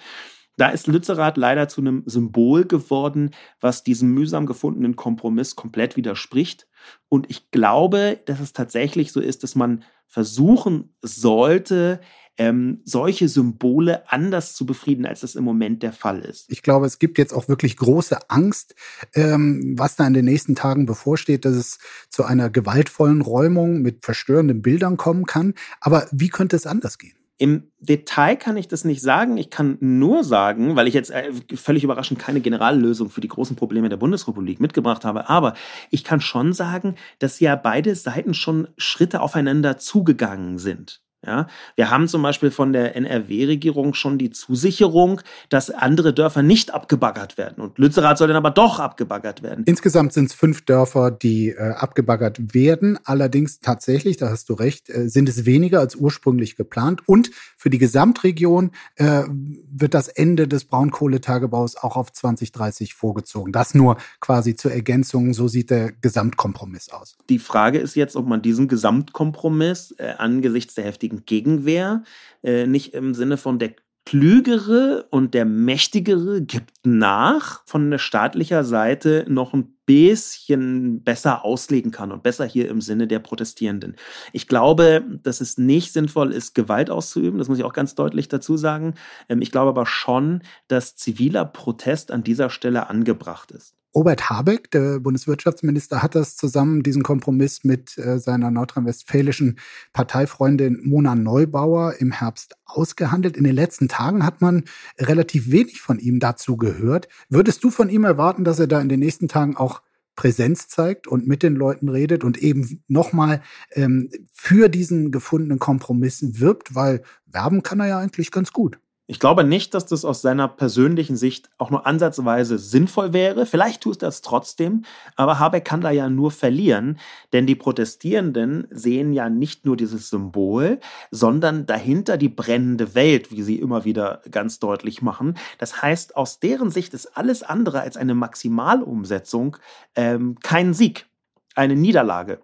[0.56, 6.68] Da ist Lützerath leider zu einem Symbol geworden, was diesem mühsam gefundenen Kompromiss komplett widerspricht.
[7.08, 12.00] Und ich glaube, dass es tatsächlich so ist, dass man versuchen sollte,
[12.36, 16.50] ähm, solche Symbole anders zu befrieden, als das im Moment der Fall ist.
[16.50, 18.74] Ich glaube, es gibt jetzt auch wirklich große Angst,
[19.14, 24.04] ähm, was da in den nächsten Tagen bevorsteht, dass es zu einer gewaltvollen Räumung mit
[24.04, 25.54] verstörenden Bildern kommen kann.
[25.80, 27.14] Aber wie könnte es anders gehen?
[27.36, 29.36] Im Detail kann ich das nicht sagen.
[29.38, 33.56] Ich kann nur sagen, weil ich jetzt äh, völlig überraschend keine Generallösung für die großen
[33.56, 35.54] Probleme der Bundesrepublik mitgebracht habe, aber
[35.90, 41.03] ich kann schon sagen, dass ja beide Seiten schon Schritte aufeinander zugegangen sind.
[41.26, 46.74] Ja, wir haben zum Beispiel von der NRW-Regierung schon die Zusicherung, dass andere Dörfer nicht
[46.74, 47.62] abgebaggert werden.
[47.62, 49.64] Und Lützerath soll dann aber doch abgebaggert werden.
[49.66, 52.98] Insgesamt sind es fünf Dörfer, die äh, abgebaggert werden.
[53.04, 57.02] Allerdings tatsächlich, da hast du recht, äh, sind es weniger als ursprünglich geplant.
[57.06, 63.52] Und für die Gesamtregion äh, wird das Ende des Braunkohletagebaus auch auf 2030 vorgezogen.
[63.52, 65.32] Das nur quasi zur Ergänzung.
[65.32, 67.16] So sieht der Gesamtkompromiss aus.
[67.28, 72.02] Die Frage ist jetzt, ob man diesen Gesamtkompromiss äh, angesichts der heftigen Gegenwehr,
[72.42, 73.74] äh, nicht im Sinne von der
[74.06, 81.90] Klügere und der Mächtigere gibt nach von der staatlicher Seite noch ein bisschen besser auslegen
[81.90, 83.96] kann und besser hier im Sinne der Protestierenden.
[84.32, 87.38] Ich glaube, dass es nicht sinnvoll ist, Gewalt auszuüben.
[87.38, 88.94] Das muss ich auch ganz deutlich dazu sagen.
[89.30, 93.74] Ähm, ich glaube aber schon, dass ziviler Protest an dieser Stelle angebracht ist.
[93.94, 99.58] Robert Habeck, der Bundeswirtschaftsminister, hat das zusammen, diesen Kompromiss mit äh, seiner nordrhein-westfälischen
[99.92, 103.36] Parteifreundin Mona Neubauer im Herbst ausgehandelt.
[103.36, 104.64] In den letzten Tagen hat man
[104.98, 107.08] relativ wenig von ihm dazu gehört.
[107.28, 109.80] Würdest du von ihm erwarten, dass er da in den nächsten Tagen auch
[110.16, 116.40] Präsenz zeigt und mit den Leuten redet und eben nochmal ähm, für diesen gefundenen Kompromiss
[116.40, 118.78] wirbt, weil werben kann er ja eigentlich ganz gut.
[119.06, 123.44] Ich glaube nicht, dass das aus seiner persönlichen Sicht auch nur ansatzweise sinnvoll wäre.
[123.44, 126.98] Vielleicht tut es trotzdem, aber Habeck kann da ja nur verlieren,
[127.34, 133.42] denn die Protestierenden sehen ja nicht nur dieses Symbol, sondern dahinter die brennende Welt, wie
[133.42, 135.36] sie immer wieder ganz deutlich machen.
[135.58, 139.58] Das heißt, aus deren Sicht ist alles andere als eine Maximalumsetzung
[139.96, 141.06] ähm, kein Sieg,
[141.54, 142.40] eine Niederlage.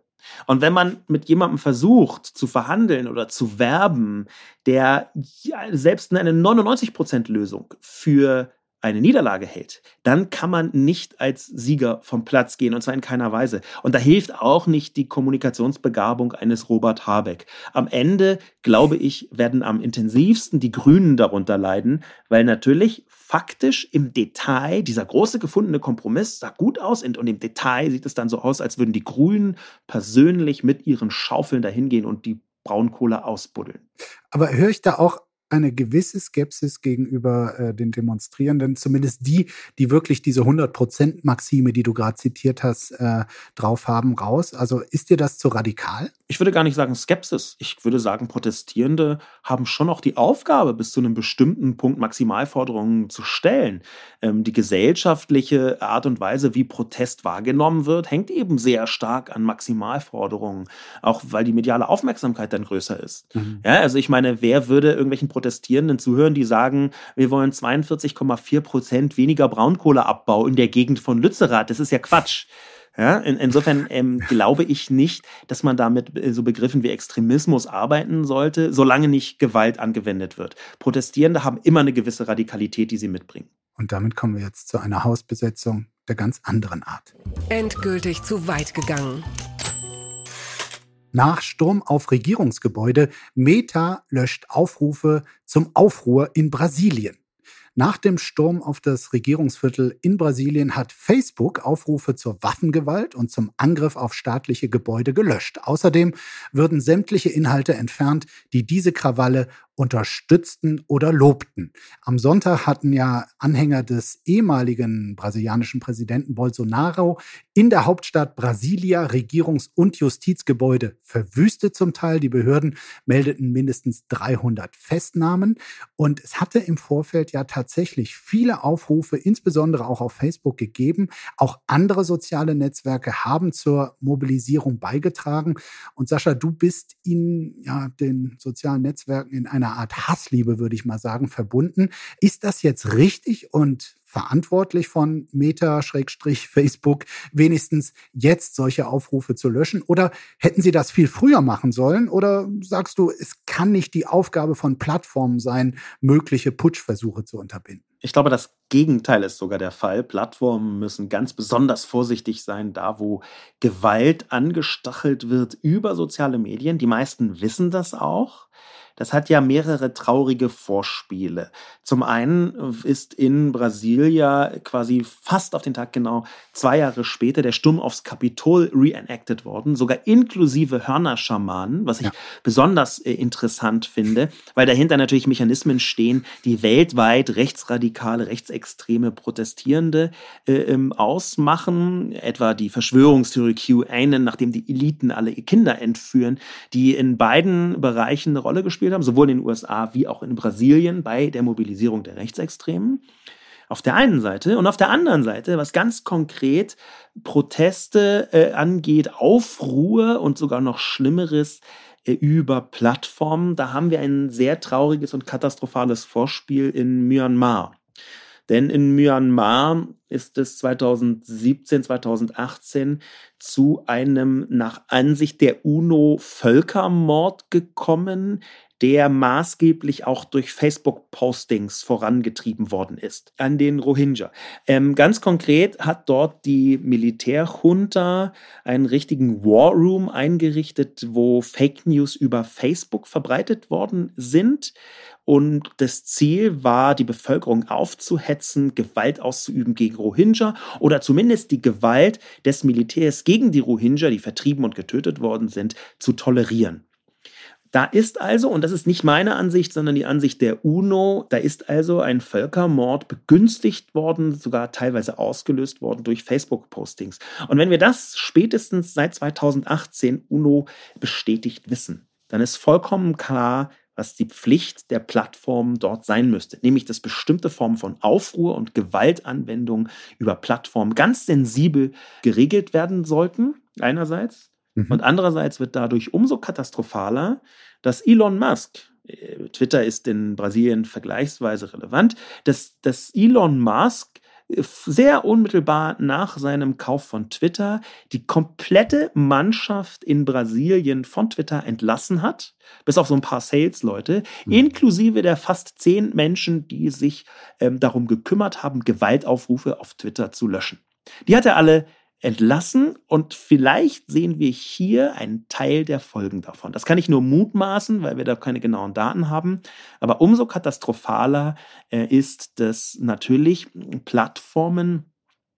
[0.47, 4.27] Und wenn man mit jemandem versucht zu verhandeln oder zu werben,
[4.67, 5.11] der
[5.71, 12.57] selbst eine 99%-Lösung für eine Niederlage hält, dann kann man nicht als Sieger vom Platz
[12.57, 13.61] gehen, und zwar in keiner Weise.
[13.83, 17.47] Und da hilft auch nicht die Kommunikationsbegabung eines Robert Habeck.
[17.73, 24.13] Am Ende, glaube ich, werden am intensivsten die Grünen darunter leiden, weil natürlich faktisch im
[24.13, 28.41] Detail dieser große gefundene Kompromiss sah gut aus und im Detail sieht es dann so
[28.41, 33.89] aus, als würden die Grünen persönlich mit ihren Schaufeln dahingehen und die Braunkohle ausbuddeln.
[34.31, 35.19] Aber höre ich da auch
[35.51, 41.93] eine gewisse Skepsis gegenüber äh, den Demonstrierenden, zumindest die, die wirklich diese 100%-Maxime, die du
[41.93, 44.55] gerade zitiert hast, äh, drauf haben, raus.
[44.55, 46.11] Also ist dir das zu radikal?
[46.29, 47.57] Ich würde gar nicht sagen Skepsis.
[47.59, 53.11] Ich würde sagen, Protestierende haben schon auch die Aufgabe, bis zu einem bestimmten Punkt Maximalforderungen
[53.11, 53.83] zu stellen.
[54.23, 59.43] Ähm, die gesellschaftliche Art und Weise, wie Protest wahrgenommen wird, hängt eben sehr stark an
[59.43, 60.69] Maximalforderungen,
[61.03, 63.35] auch weil die mediale Aufmerksamkeit dann größer ist.
[63.35, 63.61] Mhm.
[63.65, 69.17] Ja, also ich meine, wer würde irgendwelchen Protestierenden zuhören, die sagen, wir wollen 42,4 Prozent
[69.17, 71.71] weniger Braunkohleabbau in der Gegend von Lützerath.
[71.71, 72.45] Das ist ja Quatsch.
[72.99, 77.67] Ja, in, insofern ähm, glaube ich nicht, dass man damit äh, so Begriffen wie Extremismus
[77.67, 80.57] arbeiten sollte, solange nicht Gewalt angewendet wird.
[80.79, 83.49] Protestierende haben immer eine gewisse Radikalität, die sie mitbringen.
[83.79, 87.15] Und damit kommen wir jetzt zu einer Hausbesetzung der ganz anderen Art.
[87.49, 89.25] Endgültig zu weit gegangen.
[91.13, 97.17] Nach Sturm auf Regierungsgebäude, Meta löscht Aufrufe zum Aufruhr in Brasilien.
[97.77, 103.53] Nach dem Sturm auf das Regierungsviertel in Brasilien hat Facebook Aufrufe zur Waffengewalt und zum
[103.57, 105.61] Angriff auf staatliche Gebäude gelöscht.
[105.63, 106.15] Außerdem
[106.53, 109.47] würden sämtliche Inhalte entfernt, die diese Krawalle
[109.81, 111.73] unterstützten oder lobten.
[112.03, 117.19] Am Sonntag hatten ja Anhänger des ehemaligen brasilianischen Präsidenten Bolsonaro
[117.55, 122.21] in der Hauptstadt Brasilia Regierungs- und Justizgebäude verwüstet zum Teil.
[122.21, 125.55] Die Behörden meldeten mindestens 300 Festnahmen
[125.97, 127.60] und es hatte im Vorfeld ja tatsächlich
[128.17, 131.09] viele Aufrufe, insbesondere auch auf Facebook gegeben.
[131.37, 135.55] Auch andere soziale Netzwerke haben zur Mobilisierung beigetragen.
[135.95, 140.85] Und Sascha, du bist in ja, den sozialen Netzwerken in einer Art Hassliebe, würde ich
[140.85, 141.91] mal sagen, verbunden.
[142.21, 149.83] Ist das jetzt richtig und verantwortlich von Meta-Facebook wenigstens jetzt solche Aufrufe zu löschen?
[149.83, 152.09] Oder hätten sie das viel früher machen sollen?
[152.09, 157.85] Oder sagst du, es kann nicht die Aufgabe von Plattformen sein, mögliche Putschversuche zu unterbinden?
[158.01, 160.03] Ich glaube, das Gegenteil ist sogar der Fall.
[160.03, 163.23] Plattformen müssen ganz besonders vorsichtig sein, da wo
[163.61, 166.79] Gewalt angestachelt wird über soziale Medien.
[166.79, 168.49] Die meisten wissen das auch.
[168.97, 171.51] Das hat ja mehrere traurige Vorspiele.
[171.83, 177.53] Zum einen ist in Brasilia quasi fast auf den Tag genau zwei Jahre später der
[177.53, 182.13] Sturm aufs Kapitol reenacted worden, sogar inklusive Hörnerschamanen, was ich ja.
[182.43, 190.11] besonders äh, interessant finde, weil dahinter natürlich Mechanismen stehen, die weltweit rechtsradikale, rechtsextreme Protestierende
[190.47, 196.39] äh, ähm, ausmachen, etwa die Verschwörungstheorie QAnon, nachdem die Eliten alle Kinder entführen,
[196.73, 200.23] die in beiden Bereichen eine Rolle gespielt gespielt haben, sowohl in den USA wie auch
[200.23, 203.03] in Brasilien bei der Mobilisierung der Rechtsextremen.
[203.69, 206.79] Auf der einen Seite und auf der anderen Seite, was ganz konkret
[207.23, 211.61] Proteste äh, angeht, Aufruhr und sogar noch Schlimmeres
[212.07, 217.77] äh, über Plattformen, da haben wir ein sehr trauriges und katastrophales Vorspiel in Myanmar.
[218.49, 223.01] Denn in Myanmar ist es 2017, 2018
[223.39, 228.43] zu einem nach Ansicht der UNO Völkermord gekommen,
[228.83, 234.33] der maßgeblich auch durch Facebook-Postings vorangetrieben worden ist an den Rohingya.
[234.67, 238.33] Ähm, ganz konkret hat dort die Militärjunta
[238.65, 244.73] einen richtigen War Room eingerichtet, wo Fake News über Facebook verbreitet worden sind.
[245.25, 252.19] Und das Ziel war, die Bevölkerung aufzuhetzen, Gewalt auszuüben gegen Rohingya oder zumindest die Gewalt
[252.45, 256.90] des Militärs gegen die Rohingya, die vertrieben und getötet worden sind, zu tolerieren.
[257.71, 261.37] Da ist also, und das ist nicht meine Ansicht, sondern die Ansicht der UNO, da
[261.37, 267.21] ist also ein Völkermord begünstigt worden, sogar teilweise ausgelöst worden durch Facebook-Postings.
[267.47, 270.67] Und wenn wir das spätestens seit 2018 UNO
[270.99, 276.87] bestätigt wissen, dann ist vollkommen klar, was die Pflicht der Plattformen dort sein müsste, nämlich
[276.87, 284.51] dass bestimmte Formen von Aufruhr und Gewaltanwendung über Plattformen ganz sensibel geregelt werden sollten, einerseits,
[284.81, 284.93] Mhm.
[284.93, 287.41] Und andererseits wird dadurch umso katastrophaler,
[287.83, 294.63] dass Elon Musk, äh, Twitter ist in Brasilien vergleichsweise relevant, dass, dass Elon Musk äh,
[294.63, 297.81] sehr unmittelbar nach seinem Kauf von Twitter
[298.13, 304.23] die komplette Mannschaft in Brasilien von Twitter entlassen hat, bis auf so ein paar Sales-Leute,
[304.45, 304.53] mhm.
[304.53, 307.25] inklusive der fast zehn Menschen, die sich
[307.61, 310.81] ähm, darum gekümmert haben, Gewaltaufrufe auf Twitter zu löschen.
[311.27, 311.87] Die hat er alle
[312.21, 316.73] entlassen und vielleicht sehen wir hier einen Teil der Folgen davon.
[316.73, 319.63] Das kann ich nur mutmaßen, weil wir da keine genauen Daten haben.
[320.01, 321.57] Aber umso katastrophaler
[321.91, 323.69] äh, ist, dass natürlich
[324.05, 325.07] Plattformen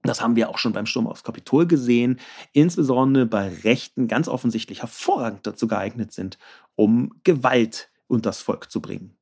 [0.04, 2.18] das haben wir auch schon beim Sturm aufs Kapitol gesehen,
[2.52, 6.38] insbesondere bei Rechten ganz offensichtlich hervorragend dazu geeignet sind,
[6.74, 9.16] um Gewalt unters Volk zu bringen.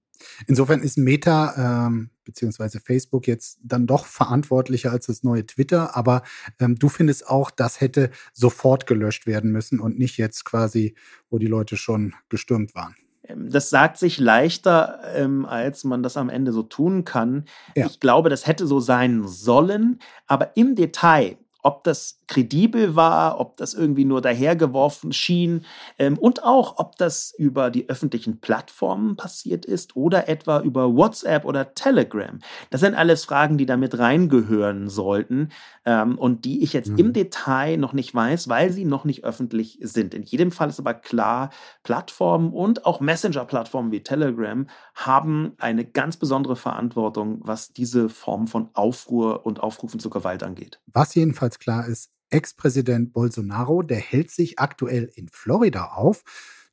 [0.46, 6.22] Insofern ist Meta ähm, beziehungsweise Facebook jetzt dann doch verantwortlicher als das neue Twitter, aber
[6.58, 10.94] ähm, du findest auch, das hätte sofort gelöscht werden müssen und nicht jetzt quasi,
[11.28, 12.94] wo die Leute schon gestürmt waren.
[13.24, 17.44] Ähm, das sagt sich leichter, ähm, als man das am Ende so tun kann.
[17.74, 17.86] Ja.
[17.86, 23.56] Ich glaube, das hätte so sein sollen, aber im Detail ob das kredibel war, ob
[23.56, 25.64] das irgendwie nur dahergeworfen schien
[25.98, 31.44] ähm, und auch, ob das über die öffentlichen Plattformen passiert ist oder etwa über WhatsApp
[31.44, 32.38] oder Telegram.
[32.70, 35.50] Das sind alles Fragen, die damit reingehören sollten
[35.84, 36.98] ähm, und die ich jetzt mhm.
[36.98, 40.14] im Detail noch nicht weiß, weil sie noch nicht öffentlich sind.
[40.14, 41.50] In jedem Fall ist aber klar,
[41.82, 48.68] Plattformen und auch Messenger-Plattformen wie Telegram haben eine ganz besondere Verantwortung, was diese Form von
[48.74, 50.80] Aufruhr und Aufrufen zur Gewalt angeht.
[50.86, 56.22] Was jedenfalls klar ist, Ex-Präsident Bolsonaro, der hält sich aktuell in Florida auf.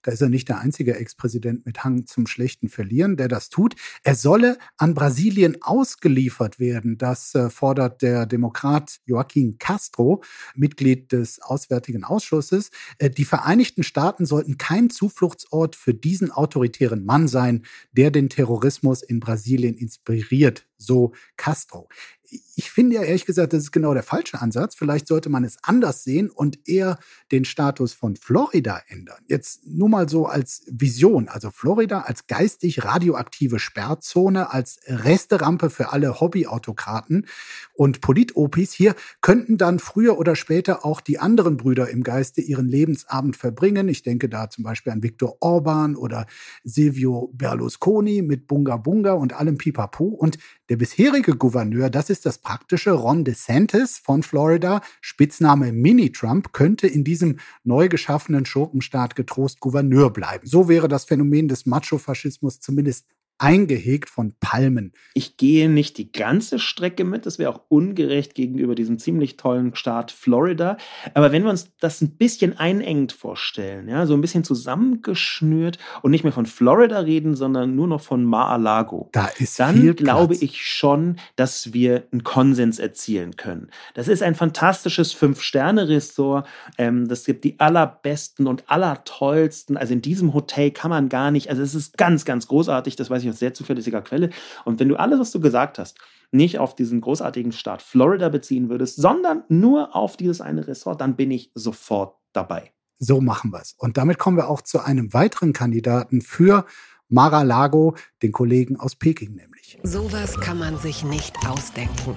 [0.03, 3.75] Da ist er nicht der einzige Ex-Präsident mit Hang zum schlechten Verlieren, der das tut.
[4.03, 6.97] Er solle an Brasilien ausgeliefert werden.
[6.97, 10.23] Das äh, fordert der Demokrat Joaquim Castro,
[10.55, 12.69] Mitglied des Auswärtigen Ausschusses.
[12.99, 19.01] Äh, die Vereinigten Staaten sollten kein Zufluchtsort für diesen autoritären Mann sein, der den Terrorismus
[19.01, 21.87] in Brasilien inspiriert, so Castro
[22.55, 24.75] ich finde ja ehrlich gesagt, das ist genau der falsche Ansatz.
[24.75, 26.97] Vielleicht sollte man es anders sehen und eher
[27.31, 29.19] den Status von Florida ändern.
[29.27, 31.29] Jetzt nur mal so als Vision.
[31.29, 37.27] Also Florida als geistig radioaktive Sperrzone, als Resterampe für alle Hobbyautokraten
[37.73, 38.73] und Politopis.
[38.73, 43.87] Hier könnten dann früher oder später auch die anderen Brüder im Geiste ihren Lebensabend verbringen.
[43.87, 46.25] Ich denke da zum Beispiel an Viktor Orban oder
[46.63, 50.05] Silvio Berlusconi mit Bunga Bunga und allem Pipapo.
[50.05, 50.37] Und
[50.69, 57.03] der bisherige Gouverneur, das ist das praktische, Ron DeSantis von Florida, Spitzname Mini-Trump, könnte in
[57.03, 60.47] diesem neu geschaffenen Schurkenstaat getrost Gouverneur bleiben.
[60.47, 63.07] So wäre das Phänomen des Macho-Faschismus zumindest
[63.39, 64.93] eingehegt von Palmen.
[65.13, 69.75] Ich gehe nicht die ganze Strecke mit, das wäre auch ungerecht gegenüber diesem ziemlich tollen
[69.75, 70.77] Staat Florida.
[71.13, 76.11] Aber wenn wir uns das ein bisschen einengt vorstellen, ja, so ein bisschen zusammengeschnürt und
[76.11, 80.65] nicht mehr von Florida reden, sondern nur noch von Mar-a-Lago, da ist dann glaube ich
[80.65, 83.69] schon, dass wir einen Konsens erzielen können.
[83.93, 86.47] Das ist ein fantastisches Fünf-Sterne-Ressort.
[86.77, 89.77] Ähm, das gibt die allerbesten und allertollsten.
[89.77, 93.09] Also in diesem Hotel kann man gar nicht, also es ist ganz, ganz großartig, das
[93.09, 94.29] weiß ich aus sehr zuverlässiger Quelle.
[94.65, 95.97] Und wenn du alles, was du gesagt hast,
[96.31, 101.15] nicht auf diesen großartigen Staat Florida beziehen würdest, sondern nur auf dieses eine Ressort, dann
[101.15, 102.71] bin ich sofort dabei.
[102.99, 103.75] So machen wir es.
[103.77, 106.65] Und damit kommen wir auch zu einem weiteren Kandidaten für
[107.09, 109.79] Mar-a-Lago, den Kollegen aus Peking nämlich.
[109.83, 112.15] Sowas kann man sich nicht ausdenken.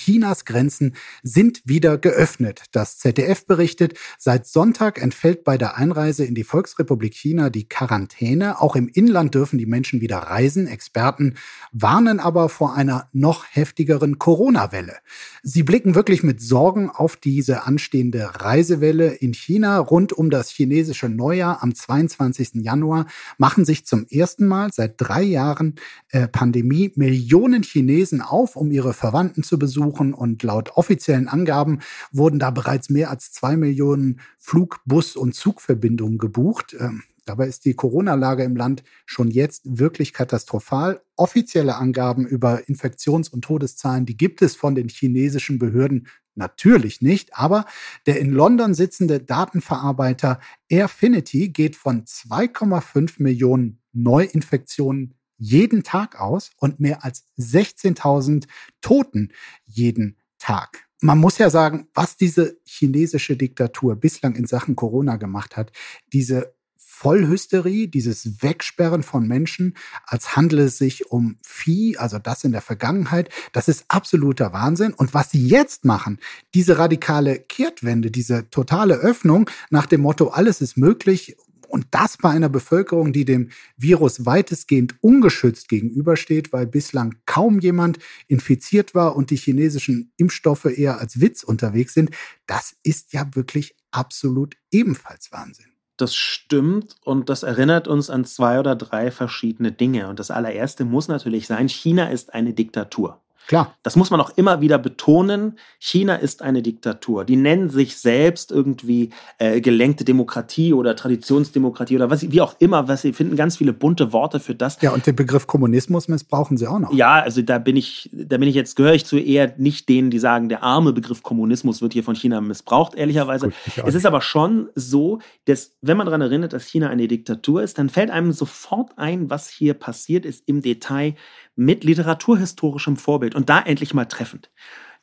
[0.00, 2.62] Chinas Grenzen sind wieder geöffnet.
[2.72, 8.62] Das ZDF berichtet, seit Sonntag entfällt bei der Einreise in die Volksrepublik China die Quarantäne.
[8.62, 10.66] Auch im Inland dürfen die Menschen wieder reisen.
[10.66, 11.34] Experten
[11.72, 14.96] warnen aber vor einer noch heftigeren Corona-Welle.
[15.42, 19.78] Sie blicken wirklich mit Sorgen auf diese anstehende Reisewelle in China.
[19.78, 22.62] Rund um das chinesische Neujahr am 22.
[22.62, 23.04] Januar
[23.36, 25.74] machen sich zum ersten Mal seit drei Jahren
[26.08, 31.80] äh, Pandemie Millionen Chinesen auf, um ihre Verwandten zu besuchen besuchen und laut offiziellen Angaben
[32.12, 36.76] wurden da bereits mehr als zwei Millionen Flug-, Bus- und Zugverbindungen gebucht.
[36.78, 41.02] Ähm, dabei ist die Corona-Lage im Land schon jetzt wirklich katastrophal.
[41.16, 47.36] Offizielle Angaben über Infektions- und Todeszahlen, die gibt es von den chinesischen Behörden natürlich nicht.
[47.36, 47.66] Aber
[48.06, 56.78] der in London sitzende Datenverarbeiter Airfinity geht von 2,5 Millionen Neuinfektionen jeden Tag aus und
[56.78, 58.46] mehr als 16.000
[58.80, 59.32] Toten
[59.64, 60.86] jeden Tag.
[61.00, 65.72] Man muss ja sagen, was diese chinesische Diktatur bislang in Sachen Corona gemacht hat,
[66.12, 69.74] diese Vollhysterie, dieses Wegsperren von Menschen,
[70.04, 74.92] als handele es sich um Vieh, also das in der Vergangenheit, das ist absoluter Wahnsinn.
[74.92, 76.18] Und was sie jetzt machen,
[76.52, 81.38] diese radikale Kehrtwende, diese totale Öffnung nach dem Motto, alles ist möglich,
[81.70, 87.98] und das bei einer Bevölkerung, die dem Virus weitestgehend ungeschützt gegenübersteht, weil bislang kaum jemand
[88.26, 92.10] infiziert war und die chinesischen Impfstoffe eher als Witz unterwegs sind,
[92.46, 95.66] das ist ja wirklich absolut ebenfalls Wahnsinn.
[95.96, 100.08] Das stimmt und das erinnert uns an zwei oder drei verschiedene Dinge.
[100.08, 103.20] Und das allererste muss natürlich sein, China ist eine Diktatur.
[103.50, 103.74] Klar.
[103.82, 105.58] Das muss man auch immer wieder betonen.
[105.80, 107.24] China ist eine Diktatur.
[107.24, 112.86] Die nennen sich selbst irgendwie äh, gelenkte Demokratie oder Traditionsdemokratie oder was, wie auch immer.
[112.86, 114.80] Was sie finden ganz viele bunte Worte für das.
[114.82, 116.92] Ja, und den Begriff Kommunismus missbrauchen sie auch noch.
[116.92, 120.12] Ja, also da bin ich, da bin ich jetzt, gehöre ich zu eher nicht denen,
[120.12, 123.46] die sagen, der arme Begriff Kommunismus wird hier von China missbraucht, ehrlicherweise.
[123.46, 127.64] Gut, es ist aber schon so, dass, wenn man daran erinnert, dass China eine Diktatur
[127.64, 131.16] ist, dann fällt einem sofort ein, was hier passiert ist im Detail
[131.60, 134.50] mit literaturhistorischem Vorbild und da endlich mal treffend.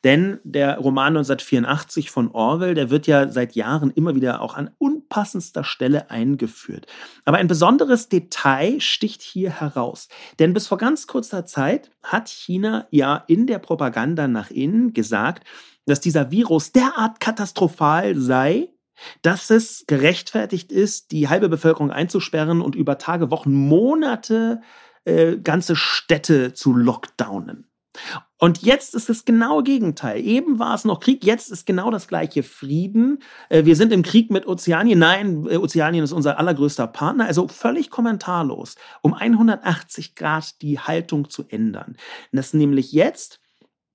[0.02, 4.70] Denn der Roman 1984 von Orwell, der wird ja seit Jahren immer wieder auch an
[4.78, 6.86] unpassendster Stelle eingeführt.
[7.24, 10.08] Aber ein besonderes Detail sticht hier heraus.
[10.40, 15.46] Denn bis vor ganz kurzer Zeit hat China ja in der Propaganda nach innen gesagt,
[15.86, 18.68] dass dieser Virus derart katastrophal sei,
[19.22, 24.60] dass es gerechtfertigt ist, die halbe Bevölkerung einzusperren und über Tage, Wochen, Monate
[25.08, 27.64] äh, ganze Städte zu lockdownen.
[28.40, 30.24] Und jetzt ist das genaue Gegenteil.
[30.24, 33.20] Eben war es noch Krieg, jetzt ist genau das gleiche Frieden.
[33.48, 34.98] Äh, wir sind im Krieg mit Ozeanien.
[34.98, 37.26] Nein, äh, Ozeanien ist unser allergrößter Partner.
[37.26, 41.96] Also völlig kommentarlos, um 180 Grad die Haltung zu ändern.
[42.30, 43.40] Dass nämlich jetzt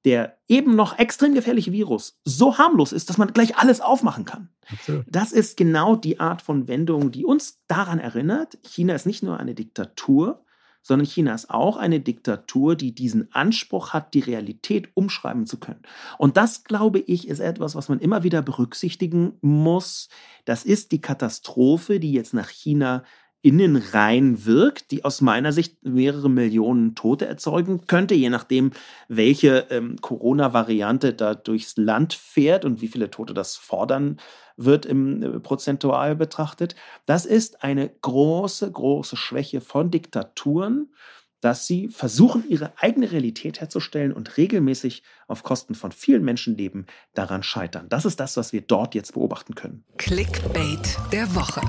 [0.05, 4.49] der eben noch extrem gefährliche Virus so harmlos ist, dass man gleich alles aufmachen kann.
[4.69, 5.05] Absolut.
[5.07, 9.39] Das ist genau die Art von Wendung, die uns daran erinnert, China ist nicht nur
[9.39, 10.42] eine Diktatur,
[10.83, 15.81] sondern China ist auch eine Diktatur, die diesen Anspruch hat, die Realität umschreiben zu können.
[16.17, 20.09] Und das, glaube ich, ist etwas, was man immer wieder berücksichtigen muss.
[20.45, 23.03] Das ist die Katastrophe, die jetzt nach China
[23.43, 28.71] innen rein wirkt, die aus meiner Sicht mehrere Millionen Tote erzeugen könnte, je nachdem,
[29.09, 34.17] welche ähm, Corona-Variante da durchs Land fährt und wie viele Tote das fordern
[34.55, 36.75] wird im äh, prozentual betrachtet.
[37.05, 40.93] Das ist eine große, große Schwäche von Diktaturen,
[41.41, 47.43] dass sie versuchen, ihre eigene Realität herzustellen und regelmäßig auf Kosten von vielen Menschenleben daran
[47.43, 47.89] scheitern.
[47.89, 49.83] Das ist das, was wir dort jetzt beobachten können.
[49.97, 51.59] Clickbait der Woche.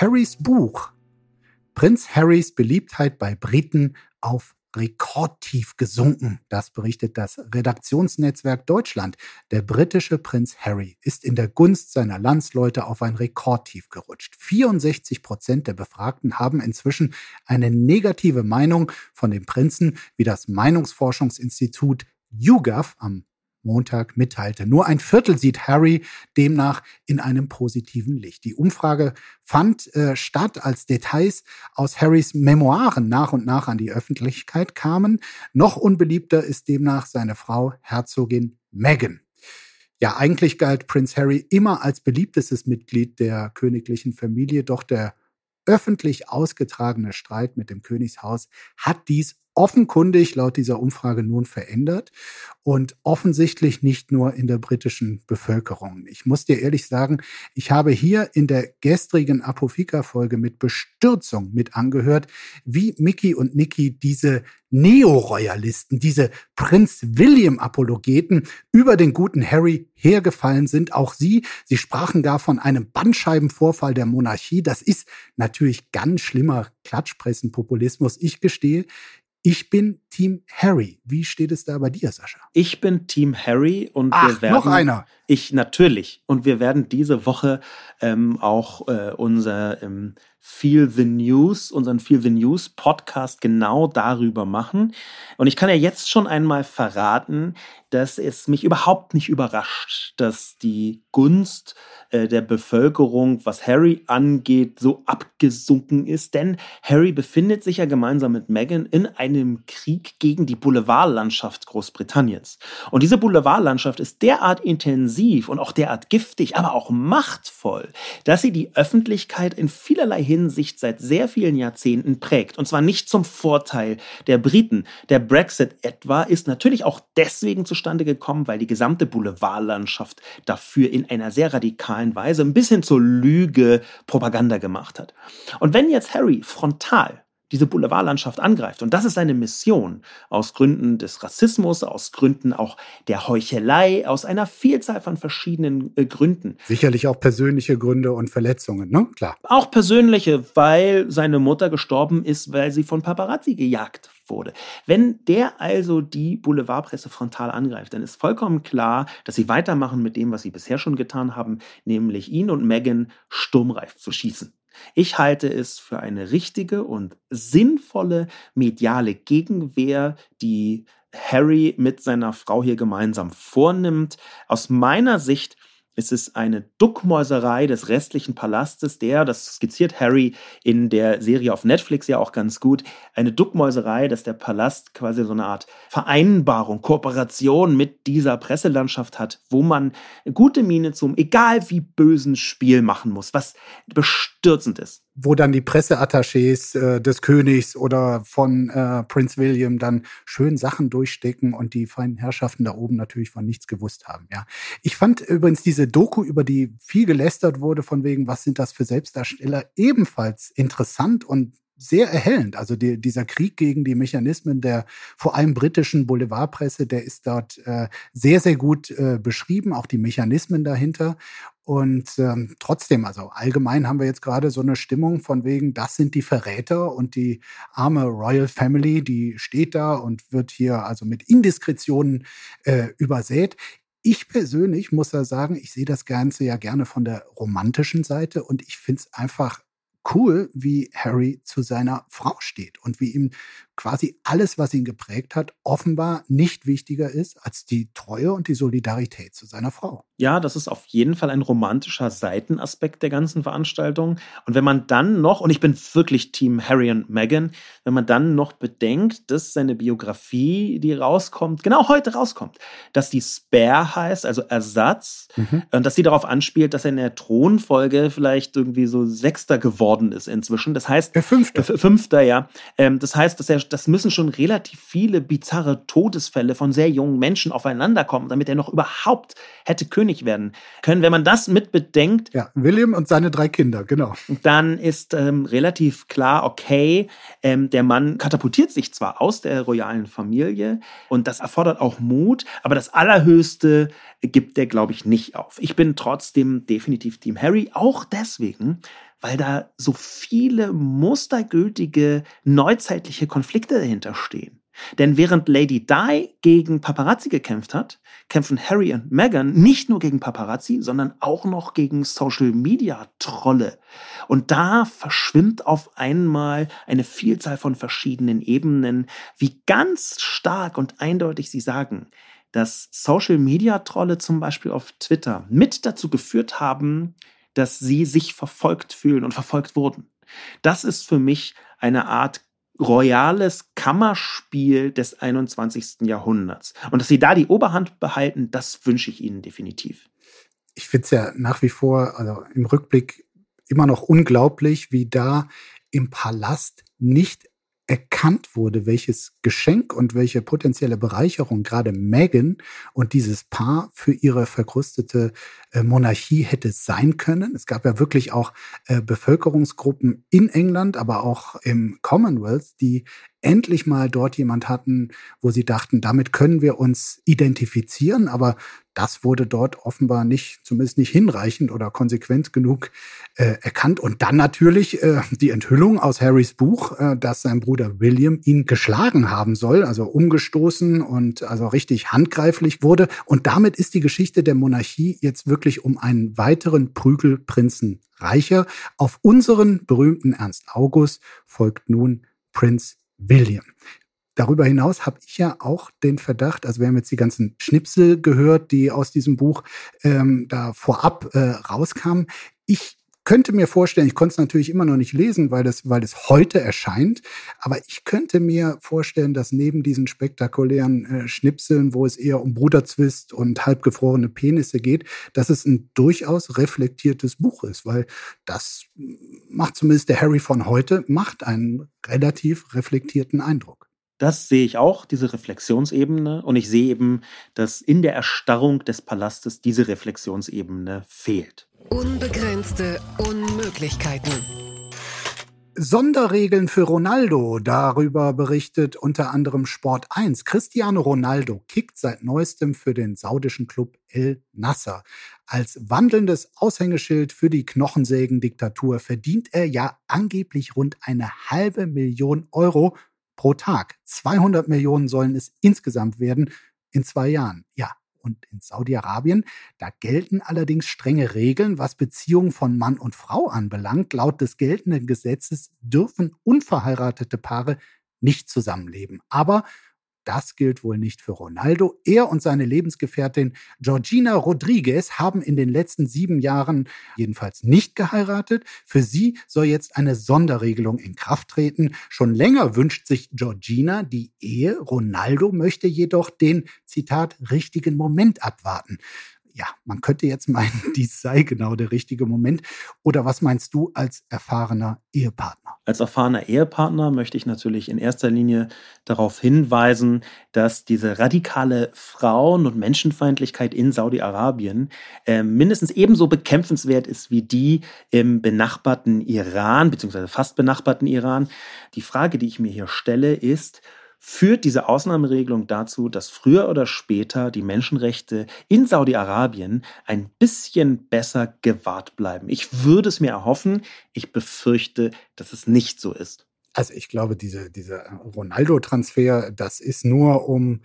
[0.00, 0.92] Harrys Buch.
[1.74, 6.38] Prinz Harrys Beliebtheit bei Briten auf Rekordtief gesunken.
[6.48, 9.16] Das berichtet das Redaktionsnetzwerk Deutschland.
[9.50, 14.36] Der britische Prinz Harry ist in der Gunst seiner Landsleute auf ein Rekordtief gerutscht.
[14.38, 17.12] 64 Prozent der Befragten haben inzwischen
[17.44, 23.24] eine negative Meinung von dem Prinzen, wie das Meinungsforschungsinstitut YouGov am
[23.62, 24.66] Montag mitteilte.
[24.66, 26.04] Nur ein Viertel sieht Harry
[26.36, 28.44] demnach in einem positiven Licht.
[28.44, 31.44] Die Umfrage fand äh, statt, als Details
[31.74, 35.20] aus Harrys Memoiren nach und nach an die Öffentlichkeit kamen.
[35.52, 39.20] Noch unbeliebter ist demnach seine Frau Herzogin Meghan.
[40.00, 45.14] Ja, eigentlich galt Prince Harry immer als beliebtestes Mitglied der königlichen Familie, doch der
[45.66, 52.12] öffentlich ausgetragene Streit mit dem Königshaus hat dies offenkundig laut dieser Umfrage nun verändert
[52.62, 56.04] und offensichtlich nicht nur in der britischen Bevölkerung.
[56.06, 57.18] Ich muss dir ehrlich sagen,
[57.54, 62.28] ich habe hier in der gestrigen Apofika-Folge mit Bestürzung mit angehört,
[62.64, 70.92] wie Mickey und Nicky diese Neo-Royalisten, diese Prinz William-Apologeten über den guten Harry hergefallen sind.
[70.92, 74.62] Auch sie, sie sprachen gar von einem Bandscheibenvorfall der Monarchie.
[74.62, 78.18] Das ist natürlich ganz schlimmer Klatschpressenpopulismus.
[78.20, 78.84] Ich gestehe,
[79.42, 81.00] ich bin Team Harry.
[81.04, 82.40] Wie steht es da bei dir, Sascha?
[82.52, 84.54] Ich bin Team Harry und Ach, wir werden.
[84.54, 85.06] Noch einer.
[85.30, 86.22] Ich natürlich.
[86.24, 87.60] Und wir werden diese Woche
[88.00, 94.46] ähm, auch äh, unser ähm, Feel the News, unseren Feel the News Podcast genau darüber
[94.46, 94.94] machen.
[95.36, 97.54] Und ich kann ja jetzt schon einmal verraten,
[97.90, 101.74] dass es mich überhaupt nicht überrascht, dass die Gunst
[102.10, 106.34] äh, der Bevölkerung, was Harry angeht, so abgesunken ist.
[106.34, 112.58] Denn Harry befindet sich ja gemeinsam mit Meghan in einem Krieg gegen die Boulevardlandschaft Großbritanniens.
[112.90, 115.17] Und diese Boulevardlandschaft ist derart intensiv
[115.48, 117.88] und auch derart giftig, aber auch machtvoll,
[118.24, 122.58] dass sie die Öffentlichkeit in vielerlei Hinsicht seit sehr vielen Jahrzehnten prägt.
[122.58, 123.96] Und zwar nicht zum Vorteil
[124.26, 124.84] der Briten.
[125.08, 131.08] Der Brexit etwa ist natürlich auch deswegen zustande gekommen, weil die gesamte Boulevardlandschaft dafür in
[131.10, 135.14] einer sehr radikalen Weise ein bisschen zur Lüge Propaganda gemacht hat.
[135.60, 137.22] Und wenn jetzt Harry frontal
[137.52, 138.82] diese Boulevardlandschaft angreift.
[138.82, 140.02] Und das ist seine Mission.
[140.28, 142.76] Aus Gründen des Rassismus, aus Gründen auch
[143.08, 146.56] der Heuchelei, aus einer Vielzahl von verschiedenen äh, Gründen.
[146.64, 149.06] Sicherlich auch persönliche Gründe und Verletzungen, ne?
[149.16, 149.36] Klar.
[149.42, 154.52] Auch persönliche, weil seine Mutter gestorben ist, weil sie von Paparazzi gejagt wurde.
[154.86, 160.16] Wenn der also die Boulevardpresse frontal angreift, dann ist vollkommen klar, dass sie weitermachen mit
[160.16, 164.52] dem, was sie bisher schon getan haben, nämlich ihn und Meghan sturmreif zu schießen.
[164.94, 172.62] Ich halte es für eine richtige und sinnvolle mediale Gegenwehr, die Harry mit seiner Frau
[172.62, 174.16] hier gemeinsam vornimmt.
[174.46, 175.56] Aus meiner Sicht
[175.98, 181.64] es ist eine Duckmäuserei des restlichen Palastes, der, das skizziert Harry in der Serie auf
[181.64, 182.84] Netflix ja auch ganz gut,
[183.14, 189.40] eine Duckmäuserei, dass der Palast quasi so eine Art Vereinbarung, Kooperation mit dieser Presselandschaft hat,
[189.50, 189.90] wo man
[190.32, 193.54] gute Miene zum egal wie bösen Spiel machen muss, was
[193.88, 200.06] bestürzend ist wo dann die Presseattachés äh, des Königs oder von äh, Prince William dann
[200.24, 204.28] schön Sachen durchstecken und die feinen Herrschaften da oben natürlich von nichts gewusst haben.
[204.32, 204.46] Ja,
[204.82, 208.72] ich fand übrigens diese Doku, über die viel gelästert wurde, von wegen, was sind das
[208.72, 212.56] für Selbstdarsteller, ebenfalls interessant und sehr erhellend.
[212.56, 214.84] Also die, dieser Krieg gegen die Mechanismen der
[215.16, 219.98] vor allem britischen Boulevardpresse, der ist dort äh, sehr, sehr gut äh, beschrieben, auch die
[219.98, 221.16] Mechanismen dahinter.
[221.62, 225.96] Und ähm, trotzdem, also allgemein haben wir jetzt gerade so eine Stimmung von wegen, das
[225.96, 227.40] sind die Verräter und die
[227.72, 232.26] arme Royal Family, die steht da und wird hier also mit Indiskretionen
[232.64, 233.56] äh, übersät.
[234.02, 238.44] Ich persönlich muss ja sagen, ich sehe das Ganze ja gerne von der romantischen Seite
[238.44, 239.60] und ich finde es einfach
[240.14, 243.30] cool, wie Harry zu seiner Frau steht und wie ihm
[243.78, 248.54] quasi alles, was ihn geprägt hat, offenbar nicht wichtiger ist als die Treue und die
[248.54, 250.04] Solidarität zu seiner Frau.
[250.20, 254.16] Ja, das ist auf jeden Fall ein romantischer Seitenaspekt der ganzen Veranstaltung.
[254.46, 257.52] Und wenn man dann noch, und ich bin wirklich Team Harry und Meghan,
[257.84, 262.58] wenn man dann noch bedenkt, dass seine Biografie, die rauskommt, genau heute rauskommt,
[262.92, 265.62] dass die Spare heißt, also Ersatz, mhm.
[265.70, 270.10] und dass sie darauf anspielt, dass er in der Thronfolge vielleicht irgendwie so Sechster geworden
[270.10, 270.74] ist inzwischen.
[270.74, 271.62] Das heißt, der Fünfter.
[271.62, 272.48] Fünfter, ja.
[272.76, 277.18] Ähm, das heißt, dass er das müssen schon relativ viele bizarre Todesfälle von sehr jungen
[277.18, 280.52] Menschen aufeinander kommen, damit er noch überhaupt hätte König werden
[280.82, 281.02] können.
[281.02, 282.32] Wenn man das mit bedenkt.
[282.34, 284.14] Ja, William und seine drei Kinder, genau.
[284.42, 287.08] Dann ist ähm, relativ klar, okay,
[287.42, 292.44] ähm, der Mann katapultiert sich zwar aus der royalen Familie und das erfordert auch Mut,
[292.62, 293.88] aber das Allerhöchste
[294.22, 295.58] gibt er, glaube ich, nicht auf.
[295.60, 298.80] Ich bin trotzdem definitiv Team Harry, auch deswegen,
[299.20, 304.60] weil da so viele mustergültige neuzeitliche Konflikte dahinter stehen.
[304.98, 310.20] Denn während Lady Di gegen Paparazzi gekämpft hat, kämpfen Harry und Meghan nicht nur gegen
[310.20, 313.78] Paparazzi, sondern auch noch gegen Social Media Trolle.
[314.28, 319.06] Und da verschwimmt auf einmal eine Vielzahl von verschiedenen Ebenen,
[319.36, 322.06] wie ganz stark und eindeutig sie sagen,
[322.52, 327.14] dass Social Media Trolle zum Beispiel auf Twitter mit dazu geführt haben,
[327.54, 330.10] dass sie sich verfolgt fühlen und verfolgt wurden.
[330.62, 332.42] Das ist für mich eine Art
[332.80, 336.02] royales Kammerspiel des 21.
[336.02, 336.74] Jahrhunderts.
[336.90, 340.08] Und dass sie da die Oberhand behalten, das wünsche ich ihnen definitiv.
[340.74, 343.26] Ich finde es ja nach wie vor, also im Rückblick
[343.68, 345.48] immer noch unglaublich, wie da
[345.90, 347.47] im Palast nicht
[347.88, 352.58] erkannt wurde, welches Geschenk und welche potenzielle Bereicherung gerade Meghan
[352.92, 355.32] und dieses Paar für ihre verkrustete
[355.72, 357.54] äh, Monarchie hätte sein können.
[357.56, 358.52] Es gab ja wirklich auch
[358.86, 363.04] äh, Bevölkerungsgruppen in England, aber auch im Commonwealth, die
[363.40, 365.10] endlich mal dort jemand hatten,
[365.40, 368.56] wo sie dachten, damit können wir uns identifizieren, aber
[368.98, 372.90] das wurde dort offenbar nicht, zumindest nicht hinreichend oder konsequent genug
[373.36, 374.00] äh, erkannt.
[374.00, 378.64] Und dann natürlich äh, die Enthüllung aus Harrys Buch, äh, dass sein Bruder William ihn
[378.64, 383.06] geschlagen haben soll, also umgestoßen und also richtig handgreiflich wurde.
[383.24, 388.66] Und damit ist die Geschichte der Monarchie jetzt wirklich um einen weiteren Prügelprinzen reicher.
[388.96, 393.64] Auf unseren berühmten Ernst August folgt nun Prinz William.
[394.34, 398.20] Darüber hinaus habe ich ja auch den Verdacht, also wir haben jetzt die ganzen Schnipsel
[398.20, 399.64] gehört, die aus diesem Buch
[400.04, 402.28] ähm, da vorab äh, rauskamen.
[402.64, 402.97] Ich
[403.28, 406.30] könnte mir vorstellen, ich konnte es natürlich immer noch nicht lesen, weil es, weil es
[406.30, 407.20] heute erscheint,
[407.58, 412.54] aber ich könnte mir vorstellen, dass neben diesen spektakulären äh, Schnipseln, wo es eher um
[412.54, 415.04] Bruderzwist und halbgefrorene Penisse geht,
[415.34, 418.06] dass es ein durchaus reflektiertes Buch ist, weil
[418.46, 418.84] das
[419.50, 423.90] macht zumindest der Harry von heute, macht einen relativ reflektierten Eindruck.
[424.16, 426.42] Das sehe ich auch, diese Reflexionsebene.
[426.42, 427.20] Und ich sehe eben,
[427.52, 431.68] dass in der Erstarrung des Palastes diese Reflexionsebene fehlt.
[431.90, 434.32] Unbegrenzte Unmöglichkeiten.
[435.74, 437.60] Sonderregeln für Ronaldo.
[437.60, 440.44] Darüber berichtet unter anderem Sport 1.
[440.44, 445.04] Cristiano Ronaldo kickt seit neuestem für den saudischen Club El Nasser.
[445.46, 452.96] Als wandelndes Aushängeschild für die Knochensägen-Diktatur verdient er ja angeblich rund eine halbe Million Euro
[453.36, 453.96] pro Tag.
[454.04, 456.50] 200 Millionen sollen es insgesamt werden
[456.90, 457.64] in zwei Jahren.
[457.74, 457.92] Ja,
[458.28, 459.44] und in Saudi-Arabien.
[459.78, 464.12] Da gelten allerdings strenge Regeln, was Beziehungen von Mann und Frau anbelangt.
[464.12, 467.78] Laut des geltenden Gesetzes dürfen unverheiratete Paare
[468.20, 469.20] nicht zusammenleben.
[469.28, 469.64] Aber
[470.28, 471.98] das gilt wohl nicht für Ronaldo.
[472.04, 478.64] Er und seine Lebensgefährtin Georgina Rodriguez haben in den letzten sieben Jahren jedenfalls nicht geheiratet.
[478.84, 481.94] Für sie soll jetzt eine Sonderregelung in Kraft treten.
[482.10, 484.78] Schon länger wünscht sich Georgina die Ehe.
[484.78, 488.98] Ronaldo möchte jedoch den, Zitat, richtigen Moment abwarten
[489.58, 492.62] ja, man könnte jetzt meinen, dies sei genau der richtige Moment.
[493.02, 495.76] Oder was meinst du als erfahrener Ehepartner?
[495.84, 498.68] Als erfahrener Ehepartner möchte ich natürlich in erster Linie
[499.04, 504.90] darauf hinweisen, dass diese radikale Frauen- und Menschenfeindlichkeit in Saudi-Arabien
[505.26, 507.80] äh, mindestens ebenso bekämpfenswert ist wie die
[508.10, 511.48] im benachbarten Iran, beziehungsweise fast benachbarten Iran.
[511.94, 513.82] Die Frage, die ich mir hier stelle, ist,
[514.18, 521.54] führt diese Ausnahmeregelung dazu, dass früher oder später die Menschenrechte in Saudi-Arabien ein bisschen besser
[521.62, 522.48] gewahrt bleiben.
[522.48, 526.46] Ich würde es mir erhoffen, ich befürchte, dass es nicht so ist.
[526.74, 530.82] Also ich glaube, diese, dieser Ronaldo-Transfer, das ist nur um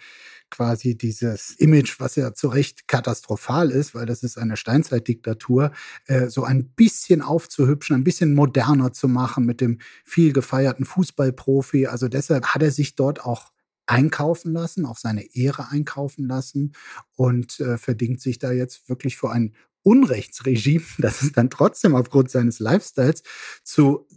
[0.54, 5.72] quasi dieses Image, was ja zu Recht katastrophal ist, weil das ist eine Steinzeitdiktatur,
[6.06, 11.88] äh, so ein bisschen aufzuhübschen, ein bisschen moderner zu machen mit dem viel gefeierten Fußballprofi.
[11.88, 13.52] Also deshalb hat er sich dort auch
[13.88, 16.74] einkaufen lassen, auch seine Ehre einkaufen lassen
[17.16, 22.30] und äh, verdingt sich da jetzt wirklich vor ein Unrechtsregime, dass es dann trotzdem aufgrund
[22.30, 23.24] seines Lifestyles
[23.64, 24.08] zu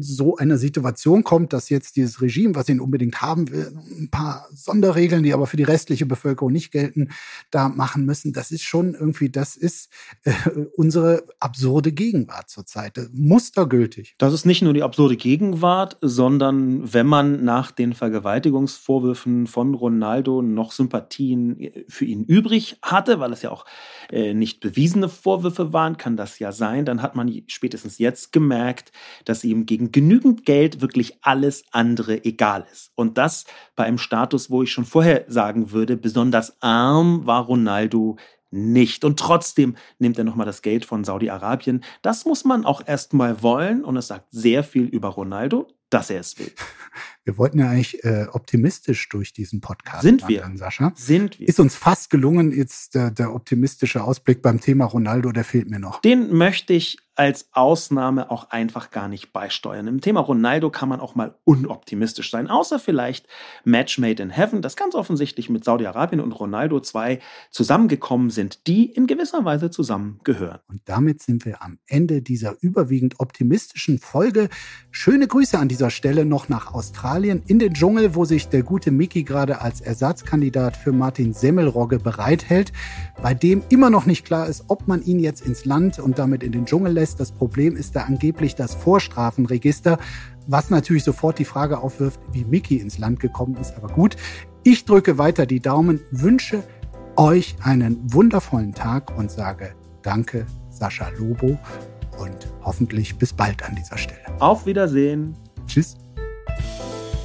[0.00, 4.46] so einer Situation kommt, dass jetzt dieses Regime, was ihn unbedingt haben will, ein paar
[4.52, 7.08] Sonderregeln, die aber für die restliche Bevölkerung nicht gelten,
[7.50, 8.32] da machen müssen.
[8.32, 9.90] Das ist schon irgendwie, das ist
[10.24, 10.32] äh,
[10.76, 14.14] unsere absurde Gegenwart zurzeit, äh, mustergültig.
[14.18, 20.42] Das ist nicht nur die absurde Gegenwart, sondern wenn man nach den Vergewaltigungsvorwürfen von Ronaldo
[20.42, 23.64] noch Sympathien äh, für ihn übrig hatte, weil es ja auch
[24.10, 28.92] äh, nicht bewiesene Vorwürfe waren, kann das ja sein, dann hat man spätestens jetzt gemerkt,
[29.24, 32.90] dass ihm gegen genügend Geld wirklich alles andere egal ist.
[32.94, 33.44] Und das
[33.76, 38.16] bei einem Status, wo ich schon vorher sagen würde, besonders arm war Ronaldo
[38.50, 39.04] nicht.
[39.04, 41.84] Und trotzdem nimmt er nochmal das Geld von Saudi-Arabien.
[42.02, 43.84] Das muss man auch erstmal wollen.
[43.84, 46.52] Und es sagt sehr viel über Ronaldo, dass er es will.
[47.24, 50.00] Wir wollten ja eigentlich äh, optimistisch durch diesen Podcast.
[50.00, 50.92] Sind wir, wandern, Sascha.
[50.96, 51.46] Sind wir.
[51.46, 52.52] Ist uns fast gelungen.
[52.52, 56.00] Jetzt der, der optimistische Ausblick beim Thema Ronaldo, der fehlt mir noch.
[56.00, 59.88] Den möchte ich als Ausnahme auch einfach gar nicht beisteuern.
[59.88, 63.26] Im Thema Ronaldo kann man auch mal unoptimistisch sein, außer vielleicht
[63.64, 67.18] Match Made in Heaven, das ganz offensichtlich mit Saudi-Arabien und Ronaldo zwei
[67.50, 70.60] zusammengekommen sind, die in gewisser Weise zusammengehören.
[70.68, 74.48] Und damit sind wir am Ende dieser überwiegend optimistischen Folge.
[74.92, 78.92] Schöne Grüße an dieser Stelle noch nach Australien in den Dschungel, wo sich der gute
[78.92, 82.72] Mickey gerade als Ersatzkandidat für Martin Semmelrogge bereithält,
[83.20, 86.44] bei dem immer noch nicht klar ist, ob man ihn jetzt ins Land und damit
[86.44, 89.98] in den Dschungel lässt heißt, das Problem ist da angeblich das Vorstrafenregister,
[90.46, 93.74] was natürlich sofort die Frage aufwirft, wie Mickey ins Land gekommen ist.
[93.76, 94.16] Aber gut,
[94.62, 96.62] ich drücke weiter die Daumen, wünsche
[97.16, 101.58] euch einen wundervollen Tag und sage Danke, Sascha Lobo,
[102.18, 104.20] und hoffentlich bis bald an dieser Stelle.
[104.38, 105.34] Auf Wiedersehen.
[105.66, 105.96] Tschüss.